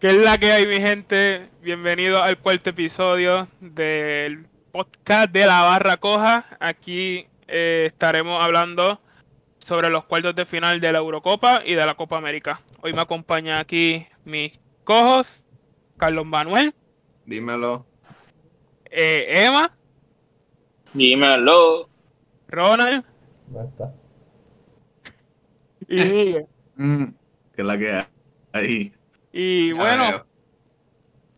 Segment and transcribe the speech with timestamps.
[0.00, 1.48] ¿Qué es la que hay, mi gente?
[1.60, 6.46] Bienvenido al cuarto episodio del podcast de la Barra Coja.
[6.60, 9.00] Aquí eh, estaremos hablando
[9.58, 12.60] sobre los cuartos de final de la Eurocopa y de la Copa América.
[12.80, 14.52] Hoy me acompaña aquí mis
[14.84, 15.44] cojos,
[15.96, 16.72] Carlos Manuel.
[17.26, 17.84] Dímelo.
[18.84, 19.76] Eh, Emma.
[20.94, 21.88] Dímelo.
[22.46, 23.04] Ronald.
[23.68, 23.92] está.
[25.88, 26.46] Y Miguel.
[26.76, 27.04] Mm,
[27.52, 28.04] ¿Qué es la que
[28.52, 28.92] hay?
[29.32, 30.24] Y bueno,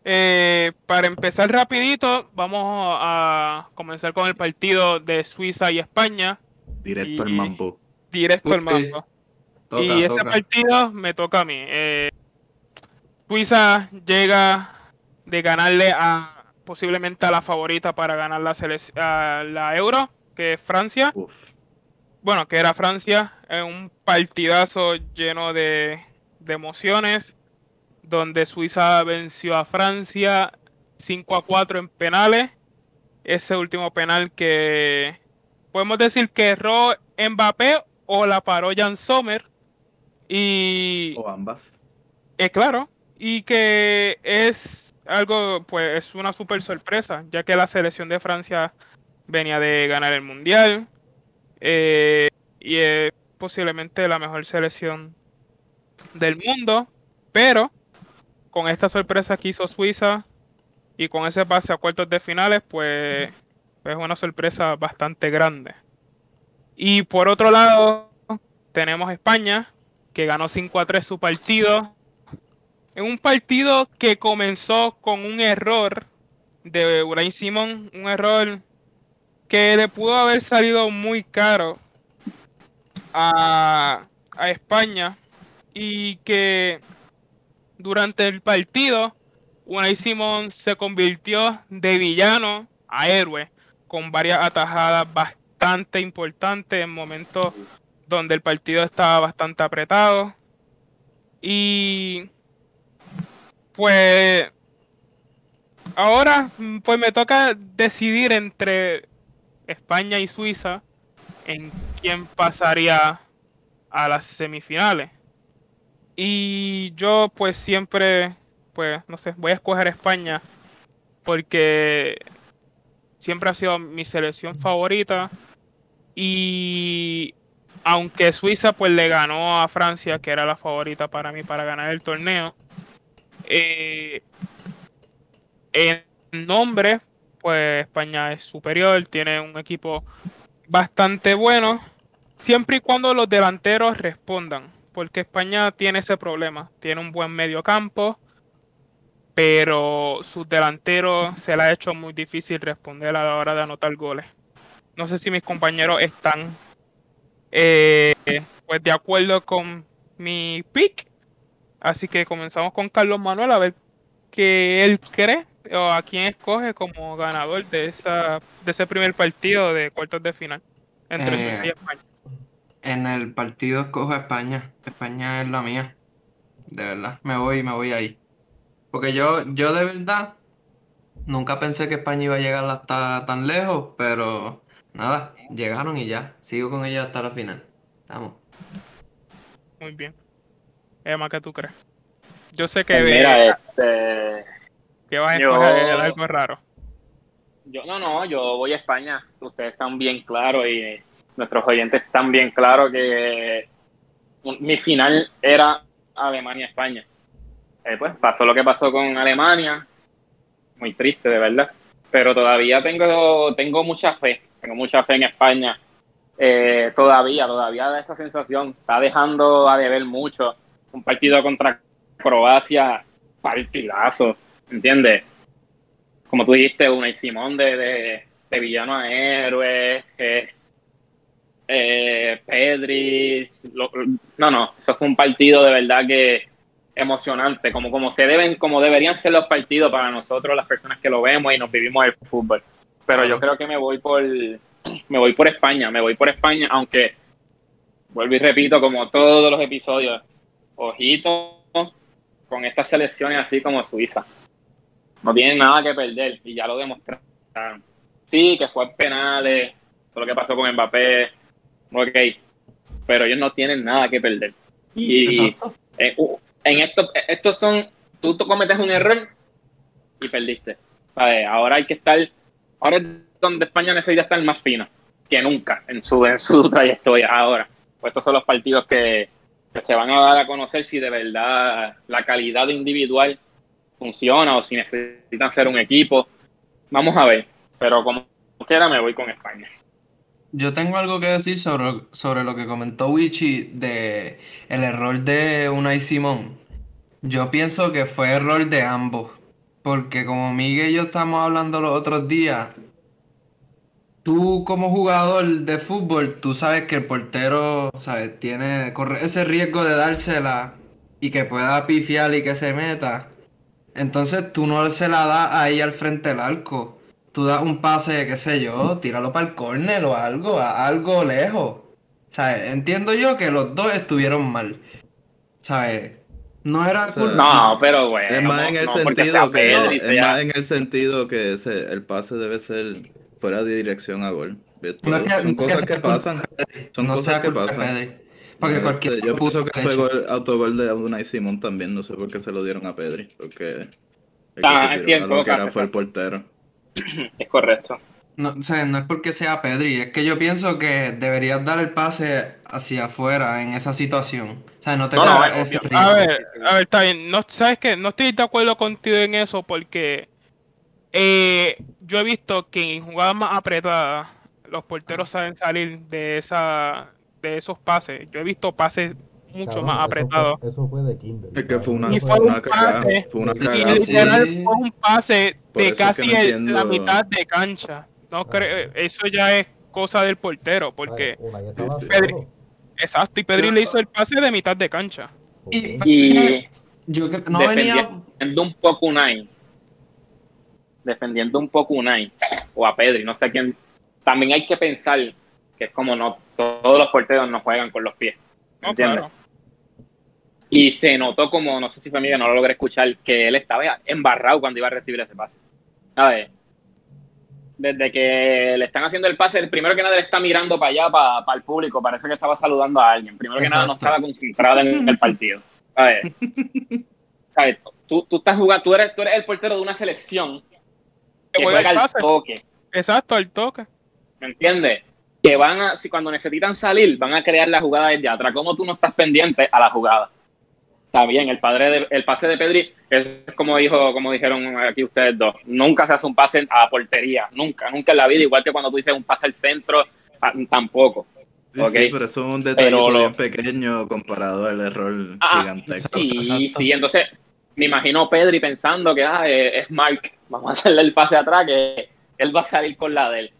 [0.03, 6.39] eh, para empezar rapidito, vamos a comenzar con el partido de Suiza y España,
[6.83, 7.79] Directo al y- mambo.
[8.11, 9.05] directo al mambo.
[9.69, 10.23] Toca, y ese toca.
[10.31, 11.55] partido me toca a mí.
[11.57, 12.09] Eh,
[13.27, 14.73] Suiza llega
[15.25, 18.53] de ganarle a posiblemente a la favorita para ganar la,
[18.95, 21.11] a la Euro, que es Francia.
[21.13, 21.51] Uf.
[22.23, 25.99] Bueno, que era Francia, en un partidazo lleno de,
[26.39, 27.35] de emociones,
[28.11, 30.51] donde Suiza venció a Francia
[30.97, 32.51] 5 a 4 en penales.
[33.23, 35.19] Ese último penal que
[35.71, 39.45] podemos decir que erró Mbappé o la paró Jan Sommer.
[40.27, 41.73] Y O ambas.
[42.37, 48.09] eh, claro, y que es algo, pues es una super sorpresa, ya que la selección
[48.09, 48.73] de Francia
[49.27, 50.87] venía de ganar el Mundial
[51.59, 55.13] eh, y es posiblemente la mejor selección
[56.13, 56.87] del mundo,
[57.31, 57.71] pero
[58.51, 60.25] con esta sorpresa que hizo Suiza
[60.97, 63.31] y con ese pase a cuartos de finales, pues
[63.83, 65.73] es una sorpresa bastante grande.
[66.75, 68.11] Y por otro lado,
[68.71, 69.71] tenemos España,
[70.13, 71.95] que ganó 5 a 3 su partido.
[72.93, 76.05] En un partido que comenzó con un error
[76.63, 78.59] de Unai Simón, un error
[79.47, 81.77] que le pudo haber salido muy caro
[83.13, 85.17] a, a España
[85.73, 86.81] y que
[87.81, 89.15] durante el partido
[89.65, 93.49] Unai Simón se convirtió de villano a héroe
[93.87, 97.53] con varias atajadas bastante importantes en momentos
[98.07, 100.35] donde el partido estaba bastante apretado.
[101.41, 102.29] Y
[103.73, 104.51] pues
[105.95, 106.49] ahora
[106.83, 109.07] pues me toca decidir entre
[109.67, 110.83] España y Suiza
[111.45, 113.21] en quién pasaría
[113.89, 115.11] a las semifinales.
[116.23, 118.35] Y yo pues siempre
[118.73, 120.39] pues no sé, voy a escoger España
[121.23, 122.15] porque
[123.17, 125.31] siempre ha sido mi selección favorita
[126.13, 127.33] y
[127.83, 131.89] aunque Suiza pues le ganó a Francia, que era la favorita para mí para ganar
[131.89, 132.53] el torneo,
[133.45, 134.21] eh,
[135.73, 136.99] en nombre,
[137.39, 140.03] pues España es superior, tiene un equipo
[140.67, 141.81] bastante bueno,
[142.43, 147.63] siempre y cuando los delanteros respondan, porque España tiene ese problema, tiene un buen medio
[147.63, 148.19] campo,
[149.33, 153.95] pero sus delanteros se le ha hecho muy difícil responder a la hora de anotar
[153.95, 154.25] goles.
[154.95, 156.55] No sé si mis compañeros están
[157.51, 158.13] eh,
[158.65, 159.85] pues de acuerdo con
[160.17, 161.07] mi pick.
[161.79, 163.73] Así que comenzamos con Carlos Manuel a ver
[164.29, 169.73] qué él cree o a quién escoge como ganador de esa de ese primer partido
[169.73, 170.61] de cuartos de final
[171.09, 172.01] entre Eh, Suiza y España.
[172.81, 174.71] En el partido escojo a España.
[174.85, 175.95] España es la mía.
[176.67, 177.19] De verdad.
[177.23, 178.17] Me voy, me voy ahí.
[178.89, 180.33] Porque yo, yo de verdad
[181.25, 184.61] nunca pensé que España iba a llegar hasta tan lejos, pero
[184.93, 186.35] nada, llegaron y ya.
[186.39, 187.63] Sigo con ella hasta la final.
[188.07, 188.33] Vamos.
[189.79, 190.13] Muy bien.
[191.03, 191.73] Emma, ¿qué tú crees?
[192.53, 194.45] Yo sé que, Pues de- mira, este.
[195.09, 196.59] que vas a yo- escoger algo raro.
[197.65, 199.25] Yo, no, no, yo voy a España.
[199.39, 201.01] Ustedes están bien claros y
[201.37, 203.67] nuestros oyentes están bien claros que
[204.59, 205.81] mi final era
[206.15, 207.05] Alemania-España.
[207.83, 209.85] Eh, pues pasó lo que pasó con Alemania.
[210.77, 211.71] Muy triste, de verdad.
[212.09, 214.41] Pero todavía tengo, tengo mucha fe.
[214.59, 215.79] Tengo mucha fe en España.
[216.37, 218.75] Eh, todavía, todavía da esa sensación.
[218.79, 220.55] Está dejando a deber mucho.
[220.91, 221.79] Un partido contra
[222.17, 223.03] Croacia,
[223.41, 224.35] partidazo.
[224.69, 225.23] ¿Entiendes?
[226.31, 230.49] como tú dijiste, Unai Simón de, de, de villano a héroe, eh,
[231.73, 233.91] eh, Pedri, lo-
[234.37, 236.47] no, no, eso fue un partido de verdad que
[236.93, 241.09] emocionante, como, como se deben, como deberían ser los partidos para nosotros, las personas que
[241.09, 242.61] lo vemos y nos vivimos el fútbol.
[243.05, 246.67] Pero yo creo que me voy por, me voy por España, me voy por España,
[246.69, 247.15] aunque
[248.09, 250.21] vuelvo y repito, como todos los episodios,
[250.75, 251.57] ojito
[252.49, 254.25] con estas selecciones así como Suiza
[255.23, 257.23] no tienen nada que perder y ya lo demostraron.
[258.23, 259.75] Sí, que fue en penales, eso
[260.09, 261.29] es lo que pasó con Mbappé,
[261.91, 262.17] ok,
[263.05, 264.53] pero ellos no tienen nada que perder.
[264.95, 265.55] Y
[266.17, 267.87] uh, en estos, estos son
[268.19, 269.27] tú, tú cometes un error
[270.21, 270.77] y perdiste.
[271.15, 271.45] ¿Sabes?
[271.47, 272.17] Ahora hay que estar,
[272.79, 273.03] ahora es
[273.39, 274.87] donde España necesita estar más fino
[275.29, 277.67] que nunca en su, en su trayectoria ahora.
[277.99, 279.29] Pues estos son los partidos que,
[279.73, 283.37] que se van a dar a conocer si de verdad la calidad individual
[283.97, 286.27] funciona o si necesitan ser un equipo.
[286.89, 287.45] Vamos a ver,
[287.77, 288.25] pero como
[288.67, 289.69] quiera me voy con España.
[290.53, 294.39] Yo tengo algo que decir sobre, sobre lo que comentó Wichi de
[294.69, 296.57] el error de Unai Simón.
[297.21, 299.31] Yo pienso que fue error de ambos.
[299.81, 302.67] Porque como Miguel y yo estamos hablando los otros días,
[304.23, 308.39] tú como jugador de fútbol, tú sabes que el portero, ¿sabes?
[308.39, 310.75] Tiene, corre ese riesgo de dársela
[311.19, 313.29] y que pueda pifiar y que se meta.
[313.95, 317.00] Entonces tú no se la das ahí al frente del arco.
[317.31, 321.23] Tú das un pase, qué sé yo, tíralo para el córner o algo, a algo
[321.23, 321.81] lejos.
[322.29, 322.71] ¿Sabes?
[322.73, 324.77] Entiendo yo que los dos estuvieron mal.
[325.61, 326.13] ¿Sabes?
[326.63, 328.35] No era O sea, culpa- No, pero bueno.
[328.35, 331.91] Es más en el no sentido que es sea- más en el sentido que ese-
[331.91, 334.57] el pase debe ser fuera de dirección a gol.
[335.03, 336.43] No que- son cosas que pasan.
[336.95, 338.15] Son no cosas que pasan.
[338.59, 342.13] Porque Este, cualquier yo pienso que fue gol, autogol de Unai Simón también, no sé
[342.13, 343.89] por qué se lo dieron a Pedri, porque el
[344.55, 346.43] que Ah, se tiró a lo que era fue el portero.
[347.39, 347.99] Es correcto.
[348.37, 351.79] No, o sea, no es porque sea Pedri, es que yo pienso que deberías dar
[351.79, 354.63] el pase hacia afuera en esa situación.
[354.79, 357.29] O sea, no te No, ese A ver, a ver, está bien.
[357.29, 357.95] No, ¿Sabes qué?
[357.97, 360.29] No estoy de acuerdo contigo en eso porque
[361.11, 364.27] eh, yo he visto que en jugadas más apretadas
[364.69, 367.09] los porteros saben salir de esa
[367.41, 368.31] de esos pases.
[368.31, 369.15] Yo he visto pases
[369.53, 371.51] mucho Cabrón, más eso fue- Eso fue de Kimber.
[371.55, 373.27] Es que fue una, Y fue fue un cagada, pase.
[373.31, 373.95] fue una Y cagada.
[373.95, 373.99] sí.
[374.11, 377.25] literal fue un pase Por de eso es que casi no el- entiendo- la mitad
[377.25, 378.07] de cancha.
[378.31, 381.37] No creo, eso ya es cosa del portero, porque.
[381.37, 382.47] Pedri-
[382.97, 385.29] exacto, y Pedri le hizo el pase de mitad de cancha.
[385.69, 385.97] Y-.
[386.05, 386.67] Y
[387.07, 387.95] Yo que- no venía.
[387.95, 389.47] defendiendo un poco Unai,
[391.03, 392.31] defendiendo un poco Unai
[392.75, 393.75] o a Pedri, no sé quién,
[394.23, 395.19] también hay que pensar
[395.77, 398.35] que es como no todos los porteros no juegan con los pies.
[398.81, 399.31] No.
[400.73, 403.55] Y se notó como, no sé si fue amiga, no lo logré escuchar, que él
[403.55, 405.59] estaba embarrado cuando iba a recibir ese pase.
[406.15, 406.49] ¿Sabes?
[407.77, 410.91] Desde que le están haciendo el pase, el primero que nada le está mirando para
[410.91, 413.37] allá, para, para el público, parece que estaba saludando a alguien.
[413.37, 415.61] Primero que nada no estaba concentrado en el partido.
[415.93, 416.33] ¿Sabes?
[417.49, 417.79] ¿Sabes?
[418.07, 420.63] Tú, tú estás jugando, tú eres, tú eres el portero de una selección
[421.51, 422.63] Que juega al toque.
[422.93, 423.85] Exacto, al toque.
[424.39, 425.03] ¿Me entiendes?
[425.43, 428.53] Que van a, si cuando necesitan salir, van a crear la jugada desde atrás.
[428.53, 430.29] ¿Cómo tú no estás pendiente a la jugada?
[431.13, 435.03] Está bien, el padre de- el pase de Pedri es como dijo, como dijeron aquí
[435.03, 435.55] ustedes dos.
[435.65, 438.43] Nunca se hace un pase a portería, nunca, nunca en la vida.
[438.43, 440.05] Igual que cuando tú dices un pase al centro,
[440.41, 441.27] ah, tampoco.
[441.73, 441.89] Sí, Ok.
[441.89, 442.63] sí, pero eso es un
[443.13, 446.17] lo- bien pequeño comparado al error Ah, gigantesco.
[446.17, 446.79] Sí, exacto.
[446.79, 447.23] sí, entonces
[447.75, 451.65] me imagino Pedri pensando que ah, eh, es Mark, vamos a hacerle el pase atrás,
[451.65, 453.51] que él va a salir con la de él.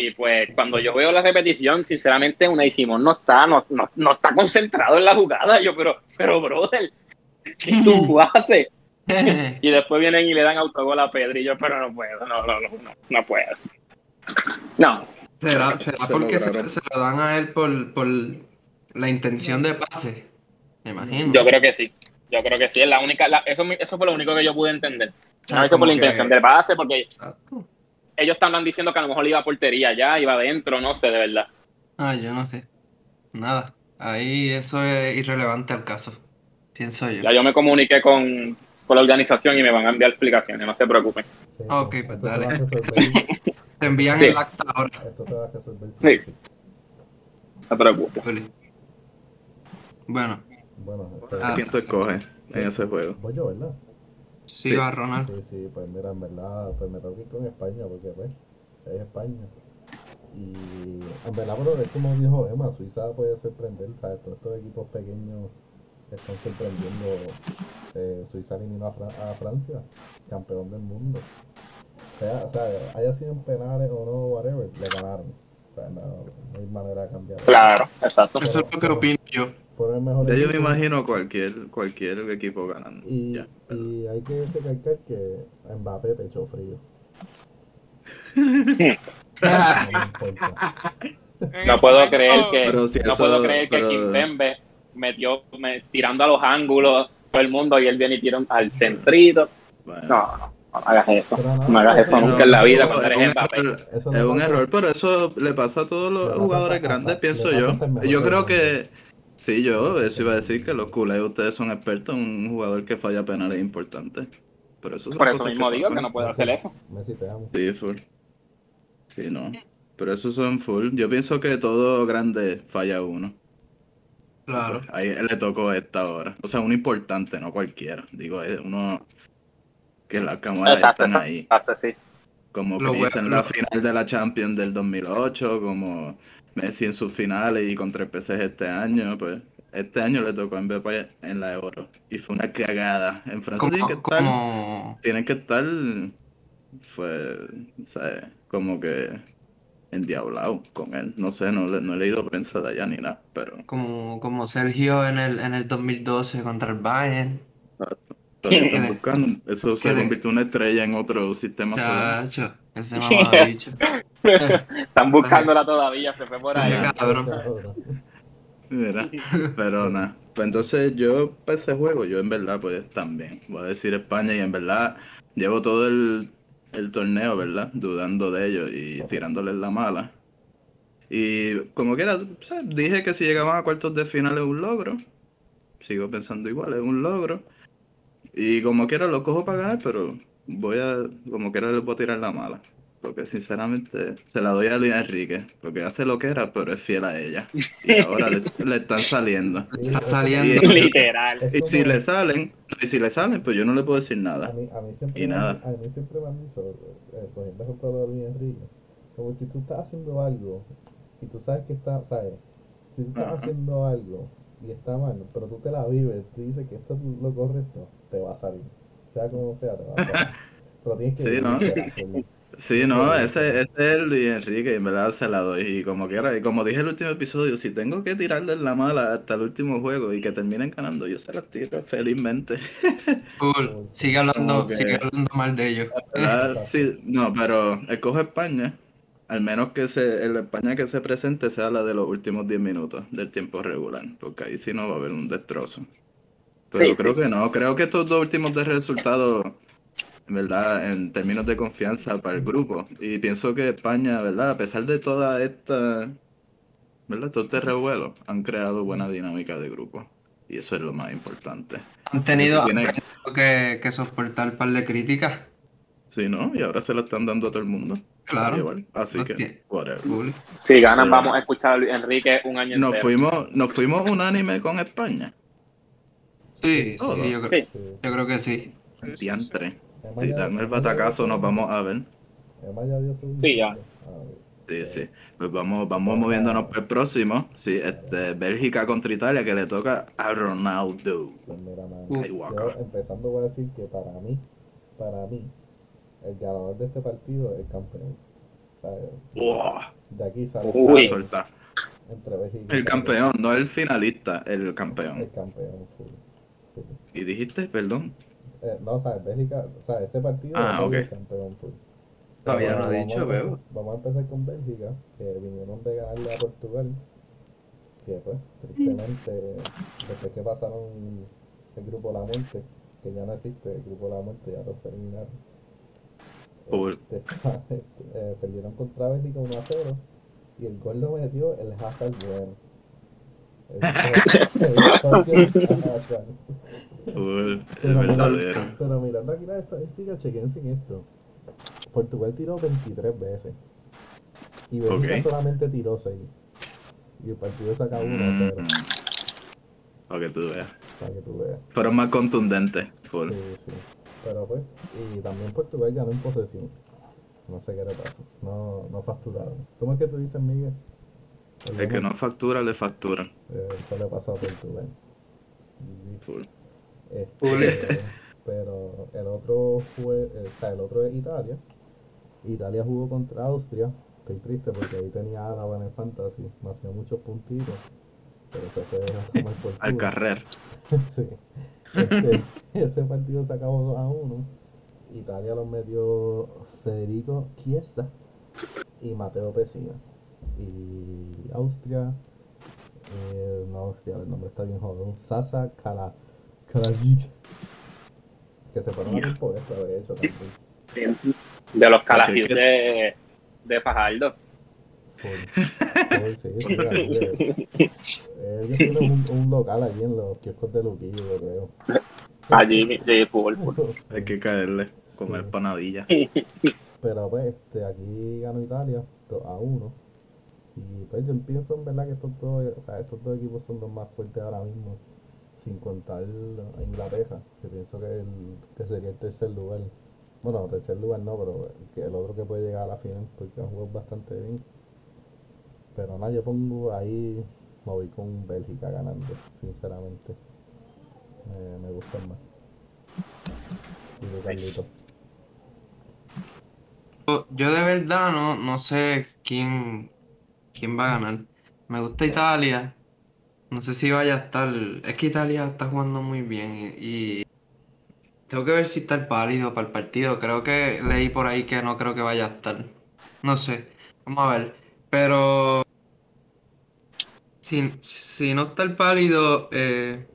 [0.00, 4.12] Y pues cuando yo veo la repetición, sinceramente, Unai Simón no está, no, no, no
[4.12, 5.60] está concentrado en la jugada.
[5.60, 6.90] Yo, pero, pero brother,
[7.58, 8.68] ¿qué tú haces?
[9.62, 11.42] Y después vienen y le dan autogol a Pedri.
[11.44, 13.50] Yo, pero no puedo, no, no, no, no, no puedo.
[14.78, 15.04] No,
[15.40, 19.74] ¿Será, será Se porque se, se lo dan a él por, por la intención de
[19.74, 20.26] pase?
[20.84, 21.32] Me imagino.
[21.32, 21.92] yo creo que sí.
[22.30, 24.54] Yo creo que sí, es la única, la- eso, eso fue lo único que yo
[24.54, 25.12] pude entender.
[25.50, 27.64] O No hizo por la que- intención del base, porque Exacto.
[28.20, 31.08] Ellos estaban diciendo que a lo mejor iba a portería ya, iba adentro, no sé,
[31.10, 31.46] de verdad.
[31.96, 32.66] Ah, yo no sé.
[33.32, 33.72] Nada.
[33.98, 36.12] Ahí eso es irrelevante al caso.
[36.72, 37.22] Pienso yo.
[37.22, 40.74] Ya yo me comuniqué con, con la organización y me van a enviar explicaciones, no
[40.74, 41.24] se preocupen.
[41.58, 42.48] Sí, ok, pues Esto dale.
[43.78, 44.26] Te envían Sí.
[44.26, 44.90] el acta ahora.
[45.06, 46.18] Esto se va a resolver Sí.
[46.26, 46.34] sí.
[47.56, 48.22] No se preocupen.
[48.22, 48.50] Juli.
[50.06, 50.40] Bueno,
[50.78, 51.52] Bueno, este, Ah.
[51.54, 53.14] ¿Quién tú escoges en ese juego?
[53.20, 53.70] voy yo, ¿verdad?
[54.50, 54.76] Sí, Sí.
[54.76, 55.26] va Ronald.
[55.28, 58.30] Sí, sí, pues mira, en verdad, pues me tengo que ir con España, porque pues,
[58.86, 59.46] es España.
[60.36, 60.52] Y
[61.28, 64.20] en verdad, pero es como dijo Emma, Suiza puede sorprender, ¿sabes?
[64.22, 65.50] Todos estos equipos pequeños
[66.12, 67.06] están sorprendiendo.
[67.94, 69.82] Eh, Suiza eliminó a, Fra- a Francia,
[70.28, 71.18] campeón del mundo.
[72.18, 72.64] Sea, o sea,
[72.94, 75.26] haya sido en penales o no, whatever, le ganaron.
[75.72, 77.40] O sea, no, no hay manera de cambiar.
[77.40, 78.38] Claro, exacto.
[78.42, 79.48] Eso es lo que opino yo.
[79.76, 83.06] Fueron el mejor Ya yo me imagino cualquier, cualquier equipo ganando.
[83.08, 83.46] Y, Ya.
[83.70, 85.36] y hay que recalcar que
[85.78, 86.76] Mbappé pechó frío.
[89.42, 89.88] Ah,
[91.40, 94.56] No No puedo creer que, Pero si no eso- puedo creer que pero- Kimpembe
[94.94, 98.70] metió me- tirando a los ángulos todo el mundo y él viene y tira al
[98.72, 99.48] centrito.
[99.86, 100.02] Bueno.
[100.08, 101.38] No, no, no hagas eso.
[101.38, 103.88] Nada, No hagas eso nunca no- en la vida No, cuando es eres un error,
[103.94, 107.72] Es no un error, pero eso le pasa a todos los jugadores grandes, pienso yo.
[108.02, 108.90] Yo creo que
[109.40, 112.84] Sí, yo eso iba a decir que los culés ustedes son expertos en un jugador
[112.84, 114.28] que falla penales importantes.
[114.82, 116.74] Pero eso son Por eso mismo digo que no puedo hacer eso.
[116.90, 117.48] Messi, te amo.
[117.54, 117.96] Sí, full.
[119.06, 119.50] Sí, no.
[119.96, 120.90] Pero esos son full.
[120.92, 123.32] Yo pienso que todo grande falla uno.
[124.44, 124.82] Claro.
[124.92, 126.36] Ahí le tocó esta hora.
[126.42, 128.06] O sea, uno importante, no cualquiera.
[128.12, 129.06] Digo, es uno
[130.06, 131.38] que las cámaras Exacto, están exacto, ahí.
[131.38, 131.94] exacto, sí.
[132.52, 136.18] Como Chris en la final de la Champions del 2008, como
[136.54, 139.40] Messi en sus finales y contra el PSG este año, pues
[139.72, 141.88] este año le tocó a Mbappé en la Euro.
[142.08, 143.22] Y fue una cagada.
[143.26, 145.64] En Francia tienen que Como, estar, tienen que estar,
[146.80, 147.48] fue,
[147.84, 148.24] ¿sabes?
[148.48, 149.20] Como que
[149.92, 151.14] endiablado con él.
[151.16, 155.18] No sé, no, he leído prensa de allá ni nada, pero como, como Sergio en
[155.18, 157.40] el, en el 2012 contra el Bayern.
[158.42, 162.28] están buscando, eso se convirtió en una estrella en otro sistema solar.
[162.28, 163.72] Chacho, ese mamabicho.
[164.78, 166.72] Están buscándola todavía, se fue por ahí.
[168.68, 169.08] Mira,
[169.56, 170.16] pero nada.
[170.34, 174.34] Pues entonces yo para ese juego, yo en verdad pues también voy a decir España
[174.34, 174.96] y en verdad
[175.34, 176.30] llevo todo el,
[176.72, 177.70] el torneo, ¿verdad?
[177.74, 180.12] Dudando de ellos y tirándoles la mala.
[181.08, 184.60] Y como quiera, o sea, dije que si llegaban a cuartos de final es un
[184.60, 184.98] logro.
[185.80, 187.42] Sigo pensando igual, es un logro.
[188.32, 191.96] Y como quiera lo cojo para ganar, pero voy a, como quiera les voy a
[191.96, 192.62] tirar la mala.
[193.00, 196.82] Porque sinceramente se la doy a Luis Enrique, porque hace lo que era, pero es
[196.82, 197.48] fiel a ella.
[197.82, 199.66] Y ahora le, le están saliendo.
[199.80, 200.60] Está saliendo.
[200.62, 201.38] Literal.
[201.52, 204.48] Y si le salen, y si le salen, pues yo no le puedo decir A
[204.48, 204.52] nada.
[204.52, 205.60] mí, a mí siempre Y me, nada.
[205.62, 206.62] a mí siempre me han dicho,
[207.12, 208.68] eh, poniendo ejemplo de Luis Enrique,
[209.16, 210.62] como si tú estás haciendo algo
[211.20, 212.34] y tú sabes que está, sabes,
[212.96, 213.34] si tú estás Ajá.
[213.34, 214.28] haciendo algo
[214.66, 217.88] y está mal, pero tú te la vives, tú dices que esto es lo correcto,
[218.10, 218.62] te va a salir.
[219.08, 220.28] Sea como sea, te va a salir.
[220.84, 221.58] Pero tienes que Sí, ¿no?
[222.58, 225.62] Sí, no, ese, ese es el Luis Enrique, y en verdad se la doy.
[225.62, 228.74] Y como quiera, y como dije en el último episodio, si tengo que tirarle la
[228.74, 232.58] mala hasta el último juego y que terminen ganando, yo se las tiro felizmente.
[233.38, 233.66] Full.
[233.92, 235.88] Sigue hablando, que- sigue hablando mal de ellos.
[236.12, 236.60] ¿Verdad?
[236.64, 238.78] Sí, no, pero escoge España,
[239.28, 242.60] al menos que se, el España que se presente sea la de los últimos 10
[242.60, 245.86] minutos del tiempo regular, porque ahí sí no va a haber un destrozo.
[246.70, 247.22] Pero Sí, creo sí.
[247.22, 249.46] que no, creo que estos dos últimos de resultados,
[250.30, 254.50] verdad, en términos de confianza para el grupo, y pienso que España, ¿verdad?
[254.50, 256.08] A pesar de toda esta,
[257.08, 257.30] ¿verdad?
[257.30, 260.08] Todo este revuelo, han creado buena dinámica de grupo,
[260.48, 261.78] y eso es lo más importante.
[262.12, 265.40] Han tenido, Si tiene- han tenido que, que soportar un par de críticas.
[266.08, 266.50] Sí, ¿no?
[266.54, 267.96] Y ahora se lo están dando a todo el mundo.
[268.24, 268.56] Claro.
[268.58, 268.84] Igual.
[268.94, 270.00] Así que, whatever.
[270.58, 273.02] Si ganan, Pero- vamos a escuchar a Luis Enrique un año Nos entero.
[273.02, 275.32] fuimos, nos fuimos unánime con España.
[276.54, 277.68] Sí, sí, yo, creo- Sí.
[277.72, 277.78] Sí.
[278.02, 278.72] yo creo que sí.
[279.18, 279.78] Diantre.
[280.18, 282.02] Si dan el batacazo, nos vamos a ver.
[283.40, 283.76] Sí, ya.
[284.68, 285.08] Sí, sí.
[285.36, 287.48] Pues vamos, vamos moviéndonos para el próximo.
[287.54, 291.32] Sí, este, Bélgica contra Italia, que le toca a Ronaldo.
[291.46, 294.38] Pues mira, man, yo empezando voy a decir que para mí,
[294.96, 295.50] para mí,
[296.24, 298.16] el ganador de este partido es el campeón.
[298.76, 298.90] O sea,
[299.34, 299.80] Wow,
[300.10, 301.46] De aquí sale soltar.
[302.08, 302.84] entre Bélgica y El Italia.
[302.84, 305.26] campeón, no el finalista, el El campeón.
[305.34, 306.06] campeón, full,
[306.76, 306.84] full.
[307.12, 308.12] Y dijiste, perdón.
[308.62, 311.70] Eh, no, o sea, Bélgica, o sea, este partido Ah, es el campeón full.
[312.44, 313.58] Todavía Pero no he dicho, veo.
[313.70, 316.94] Vamos a empezar con Bélgica, que vinieron de ganarle a Portugal,
[318.06, 319.56] que pues, tristemente,
[320.08, 320.82] después que pasaron
[321.76, 322.62] el grupo La Muerte,
[323.02, 325.28] que ya no existe, el grupo La Muerte ya los eliminaron.
[326.70, 327.22] Este,
[328.14, 329.96] eh, perdieron contra Bélgica 1 a 0
[330.58, 332.54] y el gol lo metió el Hazard bueno.
[333.70, 333.80] El,
[334.62, 336.24] el Hazard.
[337.12, 338.60] Full, el Pero, verdadero.
[338.60, 341.04] mira- pero mirando aquí las estadísticas, chequense en esto.
[341.92, 343.52] Portugal tiró 23 veces.
[344.70, 345.22] Y Bélgica Ok.
[345.22, 346.16] solamente tiró 6.
[347.24, 348.56] Y el partido saca 1 a 0.
[348.58, 350.08] Mm.
[350.08, 350.68] Para que tú veas.
[350.98, 351.58] Para que tú veas.
[351.70, 352.86] Fueron más contundentes.
[353.10, 353.30] Full.
[353.30, 353.36] Sí,
[353.66, 353.72] sí.
[354.24, 354.62] Pero pues,
[355.16, 356.68] y también Portugal ganó en posesión.
[357.48, 358.22] No sé qué le pasa.
[358.42, 359.66] No, no facturaron.
[359.78, 360.72] ¿Cómo es que tú dices, Miguel?
[361.78, 363.24] El que no factura, le factura.
[363.50, 364.88] Eh, eso le pasó a Portugal.
[366.26, 366.46] GG.
[367.38, 367.62] Full.
[367.62, 367.98] Este,
[368.44, 371.56] pero el otro fue, eh, o sea, el otro es Italia.
[372.44, 373.92] Italia jugó contra Austria.
[374.18, 376.50] Estoy triste porque ahí tenía a la en Fantasy.
[376.62, 377.74] Me hacía muchos puntitos.
[378.50, 380.42] Pero se fue a por Al carrer.
[381.08, 381.28] sí.
[381.94, 382.42] Este,
[382.74, 384.44] ese partido se acabó 2 a 1.
[385.12, 386.48] Italia los metió
[386.82, 388.08] Federico Chiesa
[389.00, 389.94] y Mateo Pesina.
[390.58, 392.14] Y Austria,
[393.32, 395.16] eh, no, hostia, el nombre está bien jodón.
[395.16, 396.14] Sasa Kala,
[396.72, 397.30] Kalajic.
[398.72, 400.34] Que se fueron a tiempo extra, de hecho, también.
[400.86, 401.00] Sí,
[401.74, 403.14] de los que- de,
[403.64, 404.34] de Fajardo.
[405.18, 405.62] Full.
[406.24, 406.48] Uy, sí,
[407.78, 407.90] eh,
[408.64, 412.00] ellos tienen un, un local allí en los kioscos de Luquillo, yo creo.
[412.48, 413.56] Allí, sí, fútbol.
[413.56, 413.94] fútbol.
[414.10, 415.48] Hay que caerle, comer Sí.
[415.50, 416.06] panadilla.
[417.02, 419.92] Pero pues, este, aquí ganó Italia 2 a 1.
[420.76, 423.80] Y pues yo pienso en verdad que estos dos, o sea, estos dos equipos son
[423.80, 424.96] los más fuertes ahora mismo,
[425.62, 428.26] sin contar a Inglaterra, que pienso que, el,
[428.76, 429.80] que sería el tercer lugar.
[430.42, 433.60] Bueno, tercer lugar no, pero que el otro que puede llegar a la final, porque
[433.60, 434.62] han jugado bastante bien.
[435.96, 437.44] Pero nada, yo pongo ahí,
[437.84, 440.34] me voy con Bélgica ganando, sinceramente.
[441.46, 442.38] Me, me gustan más.
[444.42, 444.86] Carlito.
[447.26, 450.14] Yo- Yo de verdad no, no sé quién,
[450.72, 451.46] quién va a ganar.
[451.88, 452.99] Me gusta Italia.
[453.70, 454.74] No sé si vaya a estar.
[455.04, 457.44] Es que Italia está jugando muy bien y,
[458.48, 460.38] tengo que ver si está el pálido para el partido.
[460.40, 462.84] Creo que leí por ahí que no creo que vaya a estar.
[463.42, 463.86] No sé.
[464.26, 464.74] Vamos a ver.
[465.08, 465.84] Pero
[467.60, 470.26] si, si no está el pálido, eh,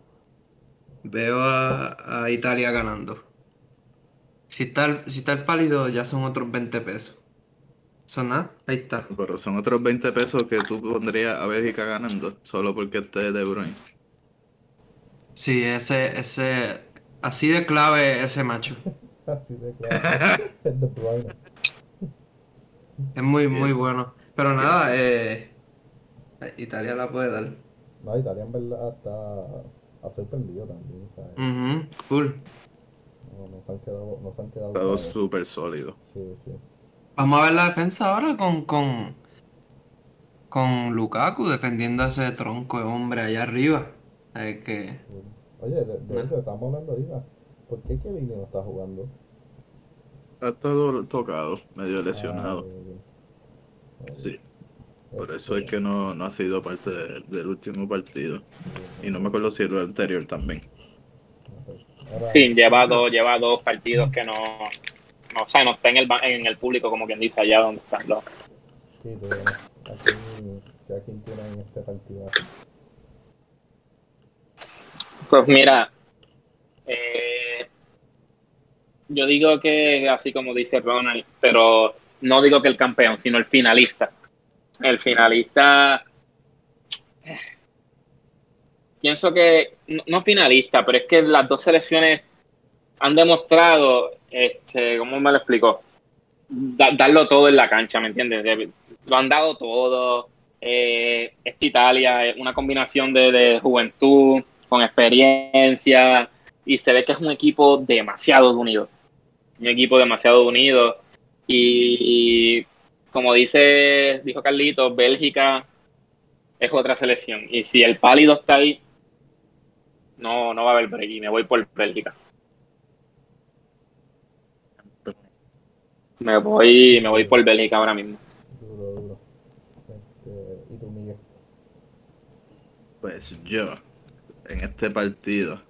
[1.03, 3.23] veo a, Italia ganando.
[4.47, 7.24] Si está, si está el pálido, ya son otros 20 pesos.
[8.15, 8.49] ¿Son nada?
[8.65, 9.05] Ahí está.
[9.17, 13.43] Pero son otros 20 pesos que tú pondrías a Bélgica ganando, solo porque esté De
[13.43, 13.75] Bruyne.
[15.33, 16.79] Sí, ese, ese,
[17.21, 18.77] así de clave ese macho.
[19.27, 20.43] Así de claro.
[20.63, 21.35] Es de Bruyne.
[23.15, 24.13] Es muy, muy bueno.
[24.33, 25.51] Pero nada, eh,
[26.55, 27.51] Italia la puede dar.
[28.01, 31.89] No, Italia en verdad está ha sorprendido también, ¿sabes?
[32.07, 32.41] Cool.
[33.37, 35.97] No, no se han quedado, no se han quedado súper sólido.
[36.13, 36.51] Sí, sí.
[37.15, 39.15] Vamos a ver la defensa ahora con, con,
[40.49, 43.87] con Lukaku defendiendo a ese tronco de hombre allá arriba.
[44.35, 44.99] Es que,
[45.61, 47.23] Oye, de, de hecho, estamos hablando ahorita.
[47.69, 49.07] ¿Por qué Kedini no está jugando?
[50.41, 52.67] Ha estado tocado, medio lesionado.
[54.05, 54.11] Ah.
[54.21, 54.37] Sí,
[55.15, 58.41] por eso es que no, no ha sido parte de- del último partido.
[59.01, 60.61] Y no me acuerdo si el anterior también.
[62.27, 64.33] Sí, lleva dos, lleva dos partidos que no,
[65.35, 67.81] no, o sea, no está en el, en el público, como quien dice, allá donde
[67.81, 68.23] están los.
[69.03, 70.61] Sí, tú, ¿a quién,
[70.97, 72.31] a quién tiene en este partido?
[75.29, 75.91] Pues mira,
[76.87, 77.67] eh,
[79.09, 83.45] yo digo que así como dice Ronald, pero no digo que el campeón, sino el
[83.45, 84.11] finalista.
[84.81, 86.03] El finalista,
[87.23, 87.37] eh,
[89.01, 89.75] pienso que,
[90.07, 92.21] no finalista, pero es que las dos selecciones
[92.99, 95.81] han demostrado, este, ¿cómo me lo explico?
[96.47, 98.43] Da- darlo todo en la cancha, ¿me entiendes?
[98.43, 98.69] De-
[99.07, 100.29] lo han dado todo.
[100.61, 106.29] Eh, esta Italia es una combinación de, de juventud, con experiencia,
[106.65, 108.89] y se ve que es un equipo demasiado unido.
[109.59, 110.97] Un equipo demasiado unido.
[111.47, 111.97] Y,
[112.59, 112.65] y
[113.11, 115.65] como dice, dijo Carlitos, Bélgica
[116.59, 117.45] es otra selección.
[117.49, 118.79] Y si el pálido está ahí,
[120.17, 121.09] no, no va a haber break.
[121.11, 122.15] Y me voy por Bélgica.
[126.19, 128.19] Me voy, me voy por Bélgica ahora mismo.
[128.59, 129.21] Duro, duro.
[129.87, 131.17] Este, ¿Y tú, Miguel?
[132.99, 133.75] Pues yo,
[134.45, 135.61] en este partido,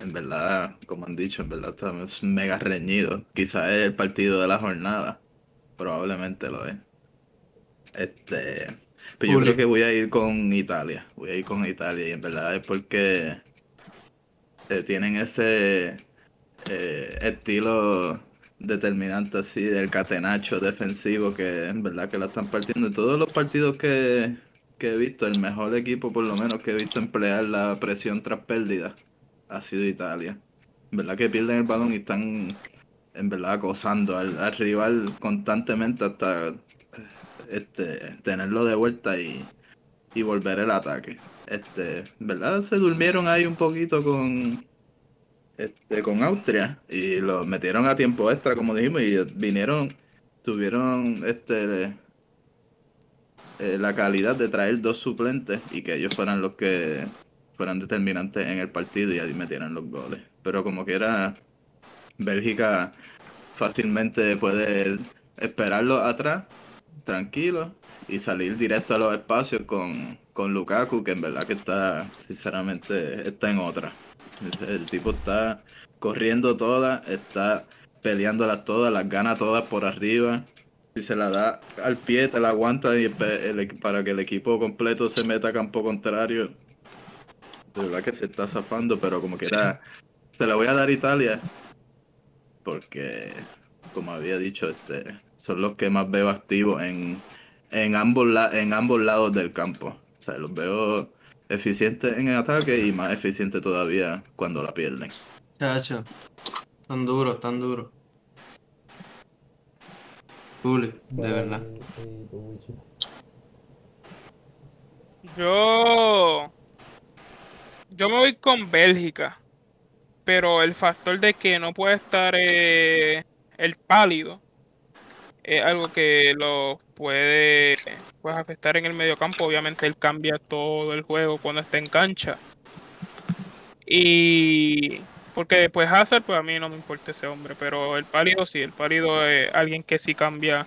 [0.00, 3.22] en verdad, como han dicho, en verdad estamos mega reñidos.
[3.34, 5.22] Quizás es el partido de la jornada.
[5.76, 6.76] Probablemente lo es.
[7.94, 8.78] Este.
[9.18, 9.46] Pero yo Juli.
[9.46, 11.06] creo que voy a ir con Italia.
[11.16, 12.08] Voy a ir con Italia.
[12.08, 13.40] Y en verdad es porque
[14.68, 16.06] eh, tienen ese
[16.64, 18.20] eh, estilo
[18.60, 22.86] determinante así del catenacho defensivo que en verdad que la están partiendo.
[22.88, 24.36] En todos los partidos que,
[24.78, 28.22] que he visto, el mejor equipo por lo menos que he visto emplear la presión
[28.22, 28.94] tras pérdida
[29.48, 30.38] ha sido Italia.
[30.92, 32.56] En verdad que pierden el balón y están
[33.14, 36.54] en verdad acosando al, al rival constantemente hasta eh,
[37.48, 39.44] este tenerlo de vuelta y,
[40.14, 41.18] y volver el ataque.
[41.46, 44.64] Este, en verdad se durmieron ahí un poquito con
[45.64, 49.94] este con Austria y lo metieron a tiempo extra como dijimos y vinieron
[50.42, 51.94] tuvieron este
[53.58, 57.06] eh, la calidad de traer dos suplentes y que ellos fueran los que
[57.52, 60.22] fueran determinantes en el partido y ahí metieran los goles.
[60.42, 61.36] Pero como quiera,
[62.16, 62.94] Bélgica
[63.56, 64.98] fácilmente puede
[65.36, 66.44] esperarlo atrás,
[67.04, 67.74] tranquilo,
[68.08, 73.28] y salir directo a los espacios con, con Lukaku, que en verdad que está, sinceramente,
[73.28, 73.92] está en otra.
[74.66, 75.64] El tipo está
[75.98, 77.66] corriendo todas, está
[78.02, 80.44] peleándolas todas, las gana todas por arriba.
[80.94, 84.58] Si se la da al pie, te la aguanta y el para que el equipo
[84.58, 86.48] completo se meta a campo contrario.
[87.74, 89.80] De verdad que se está zafando, pero como quiera,
[90.32, 91.40] se la voy a dar a Italia.
[92.62, 93.32] Porque,
[93.92, 97.22] como había dicho, este, son los que más veo activos en,
[97.70, 99.88] en ambos, la- en ambos lados del campo.
[99.88, 101.12] O sea, los veo
[101.50, 105.10] eficientes en el ataque y más eficientes todavía cuando la pierden.
[105.58, 106.04] Chacho.
[106.86, 107.92] Tan duro, tan duro.
[110.62, 111.62] Cool, de verdad.
[115.36, 116.52] Yo.
[117.90, 119.38] Yo me voy con Bélgica.
[120.24, 123.24] Pero el factor de que no puede estar eh,
[123.58, 124.40] el pálido
[125.42, 127.74] es algo que lo puede
[128.22, 129.44] pues, afectar en el mediocampo.
[129.44, 132.38] Obviamente él cambia todo el juego cuando está en cancha.
[133.86, 135.00] Y
[135.34, 138.60] porque después Hazard, pues a mí no me importa ese hombre, pero el pálido sí,
[138.60, 140.66] el pálido es alguien que sí cambia.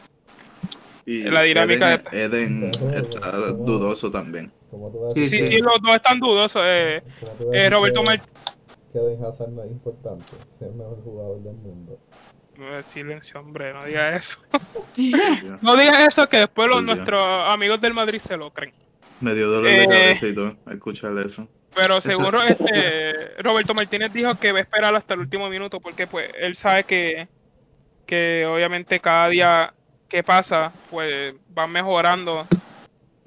[1.05, 4.51] Y La dinámica Eden, Eden está dudoso también.
[4.71, 6.63] ¿Cómo tú vas a Sí, Sí, sí, los dos están dudosos.
[6.65, 7.03] Eh,
[7.51, 8.31] eh, Roberto Martínez.
[8.91, 10.33] Que Eden Hazard no es importante.
[10.55, 11.99] Es el mejor jugador del mundo.
[12.83, 14.39] Silencio, hombre, no digas eso.
[15.61, 18.73] No digas eso que después los nuestros amigos del Madrid se lo creen.
[19.21, 19.87] Me dio dolor de Eh.
[19.87, 21.47] cabeza y todo, escuchar eso.
[21.75, 25.79] Pero Eso- seguro este Roberto Martínez dijo que va a esperar hasta el último minuto
[25.79, 27.27] porque pues él sabe que,
[28.05, 29.73] que obviamente cada día
[30.07, 32.45] que pasa pues va mejorando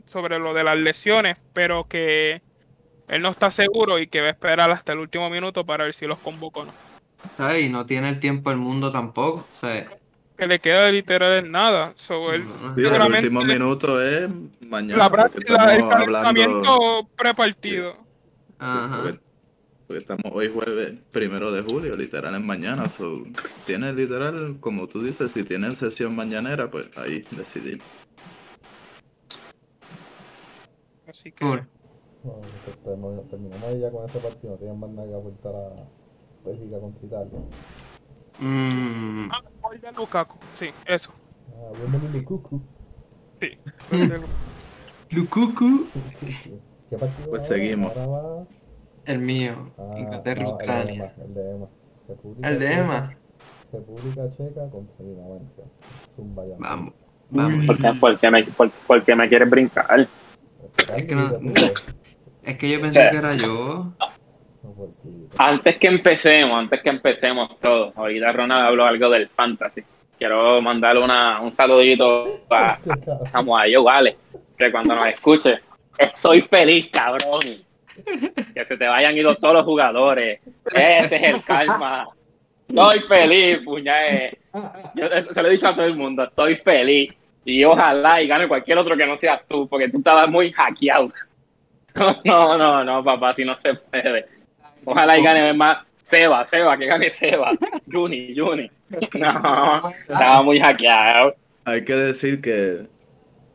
[0.06, 2.40] sobre lo de las lesiones, pero que
[3.08, 5.94] él no está seguro y que va a esperar hasta el último minuto para ver
[5.94, 6.72] si los convoca o no.
[7.38, 9.46] Ay, no tiene el tiempo el mundo tampoco.
[9.48, 9.88] O sea,
[10.36, 11.92] Que le queda literal en nada.
[11.96, 14.28] So, él- no, Sí, el último minuto es
[14.60, 14.98] mañana.
[15.04, 17.92] la porque práctica, el estamos hablando- calentamiento prepartido.
[17.94, 17.98] Sí,
[18.58, 19.02] Ajá.
[19.02, 19.20] porque,
[19.86, 22.84] porque estamos hoy jueves primero de julio, literal es mañana.
[22.86, 23.22] So,
[23.64, 27.80] tiene literal, como tú dices, si tienen sesión mañanera, pues ahí decidir.
[31.08, 31.66] Así que Cool.
[32.24, 34.52] Bueno, pues terminamos, terminamos ahí ya con ese partido.
[34.52, 35.68] No tienen más nada que aportar a
[36.46, 37.38] Bélgica contra Italia.
[38.38, 41.10] Mm, Ah, gol de Lukaku, sí, eso.
[41.54, 42.60] Ah, bienvenido Cucu.
[43.40, 43.58] Sí.
[45.10, 45.86] Lukaku.
[46.90, 47.92] ¿Qué partido Pues seguimos.
[47.96, 48.44] Va
[49.06, 49.70] El mío.
[49.78, 50.94] Ah, Inglaterra, ah, El de Ucrania.
[51.16, 51.66] Emma, el de Emma.
[52.08, 53.16] República El de Checa- Emma.
[53.72, 55.62] República Checa contra Dinamarca.
[56.14, 56.54] Zumba ya.
[56.58, 56.94] Vamos.
[57.30, 57.66] Vamos.
[57.66, 60.08] ¿Por qué, por qué me, por, por qué me quieres brincar?
[60.96, 61.30] Es que no-
[62.44, 63.10] Es que yo pensé Sí.
[63.10, 63.92] que era yo.
[63.98, 64.06] no,
[64.76, 69.82] porque- Antes que empecemos, antes que empecemos todo, ahorita Ronald habló algo del fantasy.
[70.18, 72.78] Quiero mandarle una, un saludito a.
[73.24, 74.16] Samuel vale,
[74.56, 75.58] que cuando nos escuche,
[75.98, 77.40] estoy feliz, cabrón.
[78.54, 80.40] Que se te vayan ido todos los jugadores.
[80.72, 82.08] Ese es el calma.
[82.68, 84.38] Estoy feliz, puñet.
[84.94, 87.12] Yo se lo he dicho a todo el mundo, estoy feliz.
[87.44, 91.10] Y ojalá y gane cualquier otro que no seas tú, porque tú estabas muy hackeado.
[92.24, 94.26] No, no, no, papá, si no se puede.
[94.86, 97.52] Ojalá y gane más Seba, Seba, que gane Seba.
[97.92, 98.70] Juni, Juni.
[99.14, 101.34] No, estaba muy hackeado.
[101.64, 102.86] Hay que decir que